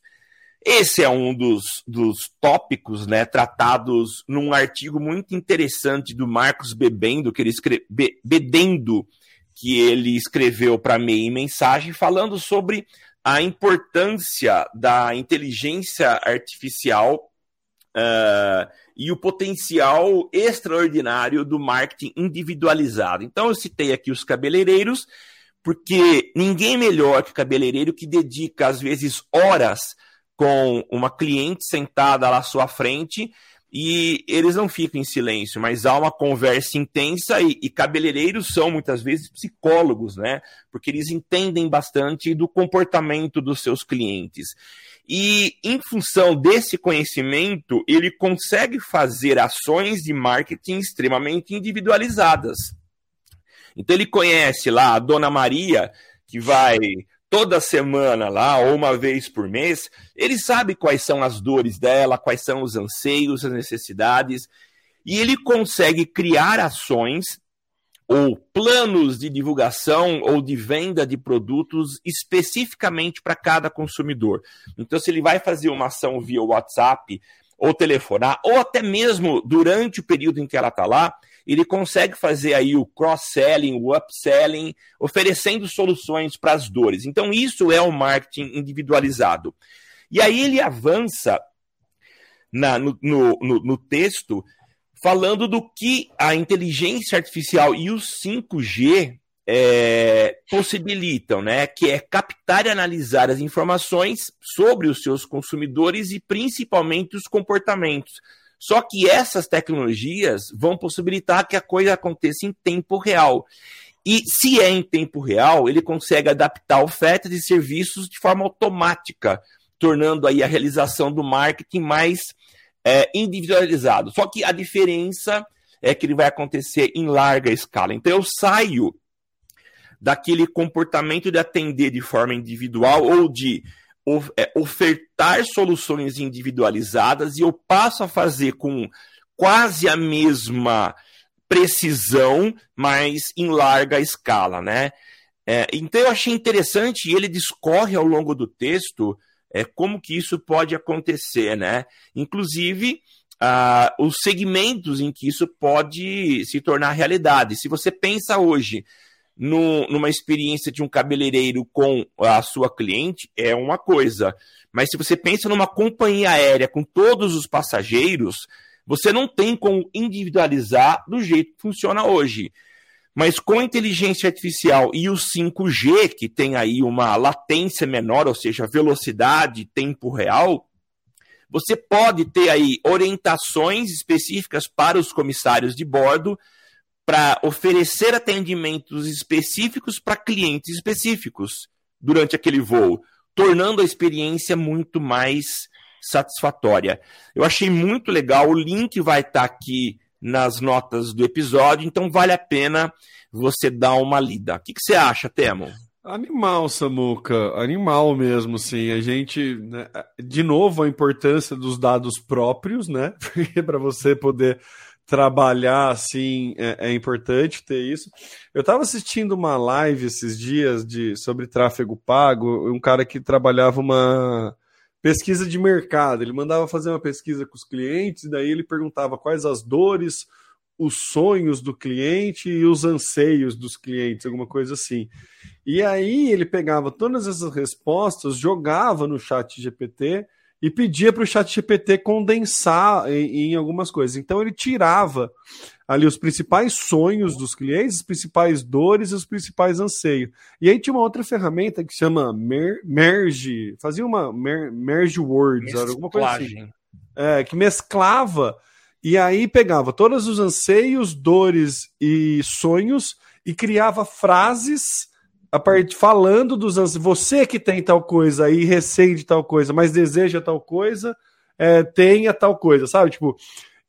Esse 0.63 1.03
é 1.03 1.09
um 1.09 1.33
dos, 1.33 1.83
dos 1.87 2.29
tópicos 2.39 3.07
né, 3.07 3.25
tratados 3.25 4.23
num 4.27 4.53
artigo 4.53 4.99
muito 4.99 5.35
interessante 5.35 6.13
do 6.13 6.27
Marcos 6.27 6.73
Bebendo, 6.73 7.31
que 7.31 7.41
ele 7.41 7.49
escreve, 7.49 7.85
Bedendo, 8.23 9.07
que 9.55 9.79
ele 9.79 10.15
escreveu 10.15 10.77
para 10.77 10.99
Meia 10.99 11.31
Mensagem, 11.31 11.93
falando 11.93 12.37
sobre 12.37 12.85
a 13.23 13.41
importância 13.41 14.67
da 14.75 15.15
inteligência 15.15 16.19
artificial 16.23 17.31
uh, 17.97 18.71
e 18.95 19.11
o 19.11 19.17
potencial 19.17 20.29
extraordinário 20.31 21.43
do 21.43 21.59
marketing 21.59 22.13
individualizado. 22.15 23.23
Então, 23.23 23.47
eu 23.47 23.55
citei 23.55 23.93
aqui 23.93 24.11
os 24.11 24.23
cabeleireiros, 24.23 25.07
porque 25.63 26.31
ninguém 26.35 26.77
melhor 26.77 27.23
que 27.23 27.33
cabeleireiro 27.33 27.93
que 27.93 28.05
dedica, 28.05 28.67
às 28.67 28.79
vezes, 28.79 29.23
horas 29.33 29.95
com 30.41 30.83
uma 30.89 31.11
cliente 31.11 31.63
sentada 31.63 32.27
lá 32.27 32.39
à 32.39 32.41
sua 32.41 32.67
frente 32.67 33.31
e 33.71 34.25
eles 34.27 34.55
não 34.55 34.67
ficam 34.67 34.99
em 34.99 35.03
silêncio, 35.03 35.61
mas 35.61 35.85
há 35.85 35.95
uma 35.95 36.11
conversa 36.11 36.79
intensa 36.79 37.39
e, 37.39 37.59
e, 37.61 37.69
cabeleireiros 37.69 38.47
são 38.47 38.71
muitas 38.71 39.03
vezes 39.03 39.29
psicólogos, 39.29 40.17
né? 40.17 40.41
Porque 40.71 40.89
eles 40.89 41.11
entendem 41.11 41.69
bastante 41.69 42.33
do 42.33 42.47
comportamento 42.47 43.39
dos 43.39 43.61
seus 43.61 43.83
clientes. 43.83 44.47
E 45.07 45.57
em 45.63 45.79
função 45.79 46.35
desse 46.35 46.75
conhecimento, 46.75 47.83
ele 47.87 48.09
consegue 48.09 48.79
fazer 48.79 49.37
ações 49.37 49.99
de 49.99 50.11
marketing 50.11 50.79
extremamente 50.79 51.53
individualizadas. 51.53 52.57
Então 53.77 53.95
ele 53.95 54.07
conhece 54.07 54.71
lá 54.71 54.95
a 54.95 54.99
Dona 54.99 55.29
Maria, 55.29 55.91
que 56.27 56.39
vai 56.39 56.79
toda 57.31 57.61
semana 57.61 58.27
lá, 58.27 58.59
ou 58.59 58.75
uma 58.75 58.95
vez 58.97 59.29
por 59.29 59.47
mês, 59.47 59.89
ele 60.13 60.37
sabe 60.37 60.75
quais 60.75 61.01
são 61.01 61.23
as 61.23 61.39
dores 61.39 61.79
dela, 61.79 62.17
quais 62.17 62.43
são 62.43 62.61
os 62.61 62.75
anseios, 62.75 63.45
as 63.45 63.53
necessidades, 63.53 64.49
e 65.05 65.17
ele 65.17 65.37
consegue 65.37 66.05
criar 66.05 66.59
ações 66.59 67.39
ou 68.05 68.35
planos 68.35 69.17
de 69.17 69.29
divulgação 69.29 70.19
ou 70.21 70.41
de 70.41 70.57
venda 70.57 71.07
de 71.07 71.15
produtos 71.15 72.01
especificamente 72.03 73.21
para 73.21 73.33
cada 73.33 73.69
consumidor. 73.69 74.41
Então, 74.77 74.99
se 74.99 75.09
ele 75.09 75.21
vai 75.21 75.39
fazer 75.39 75.69
uma 75.69 75.85
ação 75.85 76.19
via 76.19 76.43
WhatsApp 76.43 77.21
ou 77.57 77.73
telefonar, 77.73 78.41
ou 78.43 78.59
até 78.59 78.81
mesmo 78.81 79.41
durante 79.41 80.01
o 80.01 80.03
período 80.03 80.39
em 80.41 80.47
que 80.47 80.57
ela 80.57 80.67
está 80.67 80.85
lá, 80.85 81.13
ele 81.45 81.65
consegue 81.65 82.15
fazer 82.15 82.53
aí 82.53 82.75
o 82.75 82.85
cross-selling, 82.85 83.79
o 83.81 83.95
upselling, 83.95 84.73
oferecendo 84.99 85.67
soluções 85.67 86.37
para 86.37 86.53
as 86.53 86.69
dores. 86.69 87.05
Então, 87.05 87.31
isso 87.31 87.71
é 87.71 87.81
o 87.81 87.91
marketing 87.91 88.57
individualizado. 88.57 89.53
E 90.09 90.21
aí 90.21 90.41
ele 90.41 90.59
avança 90.59 91.39
na, 92.51 92.77
no, 92.77 92.97
no, 93.01 93.37
no, 93.41 93.63
no 93.63 93.77
texto 93.77 94.43
falando 95.01 95.47
do 95.47 95.61
que 95.61 96.09
a 96.19 96.35
inteligência 96.35 97.17
artificial 97.17 97.73
e 97.73 97.89
o 97.89 97.95
5G 97.95 99.19
é, 99.47 100.37
possibilitam, 100.49 101.41
né? 101.41 101.65
Que 101.65 101.89
é 101.89 101.99
captar 101.99 102.65
e 102.65 102.69
analisar 102.69 103.29
as 103.29 103.39
informações 103.39 104.31
sobre 104.39 104.87
os 104.87 105.01
seus 105.01 105.25
consumidores 105.25 106.11
e 106.11 106.19
principalmente 106.19 107.15
os 107.15 107.23
comportamentos. 107.23 108.13
Só 108.61 108.79
que 108.79 109.09
essas 109.09 109.47
tecnologias 109.47 110.43
vão 110.55 110.77
possibilitar 110.77 111.47
que 111.47 111.55
a 111.55 111.61
coisa 111.61 111.93
aconteça 111.93 112.45
em 112.45 112.53
tempo 112.63 112.99
real. 112.99 113.43
E 114.05 114.21
se 114.23 114.61
é 114.61 114.69
em 114.69 114.83
tempo 114.83 115.19
real, 115.19 115.67
ele 115.67 115.81
consegue 115.81 116.29
adaptar 116.29 116.83
ofertas 116.83 117.31
e 117.31 117.41
serviços 117.41 118.07
de 118.07 118.19
forma 118.19 118.43
automática, 118.43 119.41
tornando 119.79 120.27
aí 120.27 120.43
a 120.43 120.47
realização 120.47 121.11
do 121.11 121.23
marketing 121.23 121.79
mais 121.79 122.19
é, 122.85 123.09
individualizado. 123.15 124.11
Só 124.11 124.27
que 124.27 124.43
a 124.43 124.51
diferença 124.51 125.43
é 125.81 125.95
que 125.95 126.05
ele 126.05 126.13
vai 126.13 126.27
acontecer 126.27 126.91
em 126.95 127.07
larga 127.07 127.51
escala. 127.51 127.95
Então 127.95 128.13
eu 128.13 128.23
saio 128.23 128.93
daquele 129.99 130.45
comportamento 130.45 131.31
de 131.31 131.39
atender 131.39 131.89
de 131.89 132.01
forma 132.01 132.35
individual 132.35 133.03
ou 133.05 133.27
de 133.27 133.63
ofertar 134.55 135.43
soluções 135.45 136.17
individualizadas 136.17 137.37
e 137.37 137.41
eu 137.41 137.53
passo 137.53 138.03
a 138.03 138.07
fazer 138.07 138.53
com 138.53 138.89
quase 139.35 139.87
a 139.87 139.95
mesma 139.95 140.95
precisão, 141.47 142.53
mas 142.75 143.33
em 143.35 143.49
larga 143.49 143.99
escala, 143.99 144.61
né? 144.61 144.91
É, 145.45 145.67
então 145.73 145.99
eu 145.99 146.09
achei 146.09 146.33
interessante 146.33 147.09
e 147.09 147.15
ele 147.15 147.27
discorre 147.27 147.95
ao 147.95 148.05
longo 148.05 148.33
do 148.33 148.47
texto 148.47 149.17
é, 149.53 149.65
como 149.65 149.99
que 149.99 150.15
isso 150.15 150.39
pode 150.39 150.75
acontecer, 150.75 151.57
né? 151.57 151.85
Inclusive 152.15 153.01
ah, 153.39 153.93
os 153.99 154.17
segmentos 154.21 155.01
em 155.01 155.11
que 155.11 155.27
isso 155.27 155.47
pode 155.47 156.45
se 156.45 156.61
tornar 156.61 156.91
realidade. 156.91 157.55
Se 157.55 157.67
você 157.67 157.91
pensa 157.91 158.37
hoje 158.37 158.85
no, 159.41 159.87
numa 159.87 160.07
experiência 160.07 160.71
de 160.71 160.83
um 160.83 160.87
cabeleireiro 160.87 161.65
com 161.73 162.05
a 162.19 162.43
sua 162.43 162.69
cliente, 162.69 163.27
é 163.35 163.55
uma 163.55 163.75
coisa. 163.75 164.35
Mas 164.71 164.89
se 164.91 164.97
você 164.97 165.17
pensa 165.17 165.49
numa 165.49 165.65
companhia 165.65 166.29
aérea 166.29 166.67
com 166.67 166.83
todos 166.83 167.33
os 167.33 167.47
passageiros, 167.47 168.35
você 168.85 169.11
não 169.11 169.27
tem 169.27 169.55
como 169.55 169.89
individualizar 169.95 171.03
do 171.07 171.23
jeito 171.23 171.55
que 171.55 171.61
funciona 171.63 172.05
hoje. 172.05 172.53
Mas 173.15 173.39
com 173.39 173.59
a 173.59 173.63
inteligência 173.63 174.27
artificial 174.27 174.91
e 174.93 175.09
o 175.09 175.15
5G, 175.15 176.13
que 176.15 176.29
tem 176.29 176.55
aí 176.55 176.83
uma 176.83 177.15
latência 177.15 177.87
menor, 177.87 178.27
ou 178.27 178.35
seja, 178.35 178.69
velocidade, 178.71 179.65
tempo 179.73 180.11
real, 180.11 180.69
você 181.49 181.75
pode 181.75 182.25
ter 182.25 182.49
aí 182.49 182.77
orientações 182.85 183.89
específicas 183.89 184.67
para 184.67 184.99
os 184.99 185.11
comissários 185.11 185.73
de 185.73 185.83
bordo 185.83 186.37
para 187.05 187.39
oferecer 187.43 188.13
atendimentos 188.13 189.07
específicos 189.07 189.99
para 189.99 190.15
clientes 190.15 190.75
específicos 190.75 191.67
durante 191.99 192.35
aquele 192.35 192.59
voo, 192.59 193.01
tornando 193.35 193.81
a 193.81 193.85
experiência 193.85 194.55
muito 194.55 194.99
mais 194.99 195.45
satisfatória. 196.01 196.99
Eu 197.35 197.43
achei 197.43 197.69
muito 197.69 198.11
legal, 198.11 198.49
o 198.49 198.53
link 198.53 198.99
vai 199.01 199.21
estar 199.21 199.31
tá 199.31 199.43
aqui 199.45 199.99
nas 200.21 200.61
notas 200.61 201.13
do 201.13 201.23
episódio, 201.23 201.87
então 201.87 202.09
vale 202.09 202.31
a 202.31 202.37
pena 202.37 202.91
você 203.31 203.69
dar 203.69 203.93
uma 203.95 204.19
lida. 204.19 204.55
O 204.55 204.59
que, 204.59 204.73
que 204.73 204.81
você 204.81 204.95
acha, 204.95 205.29
Temo? 205.29 205.71
Animal, 206.03 206.67
Samuca, 206.67 207.53
animal 207.61 208.15
mesmo, 208.15 208.57
sim. 208.57 208.91
A 208.91 208.99
gente, 209.01 209.55
né, 209.55 209.87
de 210.19 210.41
novo, 210.41 210.81
a 210.81 210.87
importância 210.87 211.55
dos 211.55 211.77
dados 211.77 212.19
próprios, 212.19 212.87
né? 212.87 213.13
para 213.65 213.77
você 213.77 214.15
poder 214.15 214.59
trabalhar 215.11 215.89
assim 215.89 216.55
é, 216.57 216.87
é, 216.87 216.93
importante 216.93 217.65
ter 217.65 217.81
isso. 217.81 218.09
Eu 218.53 218.61
estava 218.61 218.81
assistindo 218.81 219.33
uma 219.33 219.57
live 219.57 220.05
esses 220.05 220.39
dias 220.39 220.85
de 220.85 221.17
sobre 221.17 221.47
tráfego 221.47 222.01
pago, 222.05 222.71
um 222.71 222.79
cara 222.79 223.03
que 223.03 223.19
trabalhava 223.19 223.81
uma 223.81 224.55
pesquisa 225.01 225.45
de 225.45 225.59
mercado. 225.59 226.23
Ele 226.23 226.31
mandava 226.31 226.65
fazer 226.65 226.91
uma 226.91 226.99
pesquisa 226.99 227.45
com 227.45 227.55
os 227.55 227.65
clientes, 227.65 228.23
e 228.23 228.29
daí 228.29 228.49
ele 228.49 228.63
perguntava 228.63 229.17
quais 229.17 229.43
as 229.43 229.61
dores, 229.61 230.27
os 230.79 230.95
sonhos 231.11 231.61
do 231.61 231.75
cliente 231.75 232.49
e 232.49 232.63
os 232.63 232.85
anseios 232.85 233.53
dos 233.53 233.75
clientes, 233.75 234.25
alguma 234.25 234.47
coisa 234.47 234.75
assim. 234.75 235.09
E 235.65 235.83
aí 235.83 236.31
ele 236.31 236.45
pegava 236.45 236.89
todas 236.89 237.27
essas 237.27 237.53
respostas, 237.53 238.37
jogava 238.37 239.05
no 239.05 239.19
chat 239.19 239.61
GPT 239.61 240.25
e 240.61 240.69
pedia 240.69 241.11
para 241.11 241.23
o 241.23 241.27
chat 241.27 241.53
GPT 241.53 241.97
condensar 241.97 243.11
em, 243.11 243.51
em, 243.51 243.55
algumas 243.55 243.89
coisas. 243.89 244.15
Então 244.15 244.41
ele 244.41 244.51
tirava 244.51 245.31
ali 245.87 246.05
os 246.05 246.17
principais 246.17 246.73
sonhos 246.73 247.35
dos 247.35 247.55
clientes, 247.55 247.95
as 247.95 248.01
principais 248.01 248.63
dores 248.63 249.11
e 249.11 249.15
os 249.15 249.25
principais 249.25 249.79
anseios. 249.79 250.29
E 250.61 250.69
aí 250.69 250.79
tinha 250.79 250.93
uma 250.93 251.01
outra 251.01 251.23
ferramenta 251.23 251.83
que 251.83 251.93
chama 251.93 252.31
mer 252.31 252.79
Merge, 252.83 253.75
fazia 253.81 254.05
uma 254.05 254.31
mer 254.31 254.71
Merge 254.71 255.19
Words, 255.19 255.73
alguma 255.75 256.09
coisa 256.09 256.29
assim. 256.29 256.69
É, 257.15 257.43
que 257.43 257.55
mesclava 257.55 258.55
e 259.03 259.17
aí 259.17 259.47
pegava 259.47 259.91
todos 259.91 260.27
os 260.27 260.37
anseios, 260.37 261.13
dores 261.15 261.89
e 261.99 262.39
sonhos 262.43 263.15
e 263.45 263.53
criava 263.53 264.05
frases 264.05 265.10
a 265.51 265.59
parte 265.59 265.95
falando 265.95 266.55
dos 266.55 266.75
você 266.95 267.45
que 267.45 267.59
tem 267.59 267.83
tal 267.83 268.01
coisa 268.01 268.49
e 268.49 268.63
recém 268.63 269.15
de 269.15 269.25
tal 269.25 269.43
coisa, 269.43 269.73
mas 269.73 269.91
deseja 269.91 270.39
tal 270.39 270.61
coisa, 270.61 271.15
é, 271.59 271.83
tenha 271.83 272.33
tal 272.33 272.57
coisa, 272.57 272.87
sabe? 272.87 273.11
Tipo, 273.11 273.35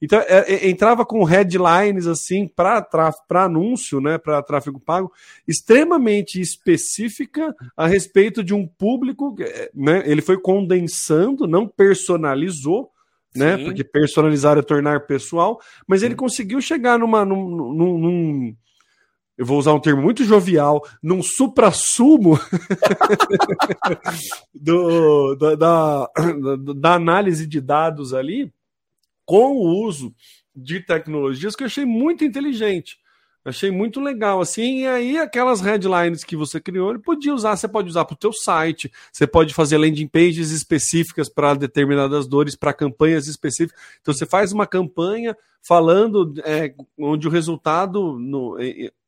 Então, 0.03 0.19
é, 0.19 0.55
é, 0.55 0.69
entrava 0.69 1.07
com 1.07 1.23
headlines 1.23 2.09
assim 2.09 2.49
para 2.49 2.85
anúncio, 3.31 4.01
né, 4.01 4.19
para 4.19 4.43
tráfego 4.43 4.81
pago, 4.81 5.13
extremamente 5.47 6.41
específica 6.41 7.55
a 7.77 7.87
respeito 7.87 8.43
de 8.43 8.53
um 8.53 8.67
público, 8.67 9.37
é, 9.41 9.71
né, 9.73 10.03
ele 10.05 10.21
foi 10.21 10.41
condensando, 10.41 11.47
não 11.47 11.69
personalizou, 11.69 12.91
né, 13.35 13.57
Sim. 13.57 13.65
porque 13.65 13.85
personalizar 13.85 14.59
é 14.59 14.63
tornar 14.63 15.07
pessoal, 15.07 15.61
mas 15.87 16.03
ele 16.03 16.17
conseguiu 16.17 16.61
chegar 16.61 16.99
numa, 16.99 17.25
num, 17.25 17.49
num, 17.49 17.99
num 17.99 18.57
eu 19.43 19.47
vou 19.47 19.59
usar 19.59 19.75
um 19.75 19.81
termo 19.81 20.01
muito 20.01 20.23
jovial, 20.23 20.87
num 21.03 21.21
supra-sumo 21.21 22.39
da, 24.55 25.57
da, 25.57 26.09
da, 26.77 26.95
análise 26.95 27.45
de 27.45 27.61
dados 27.61 28.15
ali, 28.15 28.53
com 29.25 29.57
o 29.57 29.85
uso 29.85 30.15
de 30.55 30.79
tecnologias 30.79 31.57
que 31.57 31.65
eu 31.65 31.67
achei 31.67 31.85
muito 31.85 32.25
inteligente. 32.25 32.99
Achei 33.45 33.73
muito 33.73 34.01
legal, 34.01 34.41
assim, 34.41 34.83
e 34.83 34.87
aí 34.87 35.19
aquelas 35.19 35.61
headlines 35.61 36.23
que 36.23 36.37
você 36.37 36.61
criou, 36.61 36.91
ele 36.91 37.01
podia 37.01 37.35
usar, 37.35 37.57
você 37.57 37.67
pode 37.67 37.89
usar 37.89 38.05
para 38.05 38.15
o 38.15 38.19
teu 38.19 38.33
site, 38.33 38.89
você 39.11 39.27
pode 39.27 39.53
fazer 39.53 39.79
landing 39.79 40.07
pages 40.07 40.53
específicas 40.53 41.29
para 41.29 41.55
determinadas 41.55 42.29
dores, 42.29 42.55
para 42.55 42.73
campanhas 42.73 43.27
específicas. 43.27 43.81
Então 44.01 44.15
você 44.15 44.25
faz 44.25 44.53
uma 44.53 44.65
campanha 44.65 45.37
falando 45.61 46.33
é, 46.45 46.73
onde 46.97 47.27
o 47.27 47.31
resultado, 47.31 48.17
no, 48.17 48.57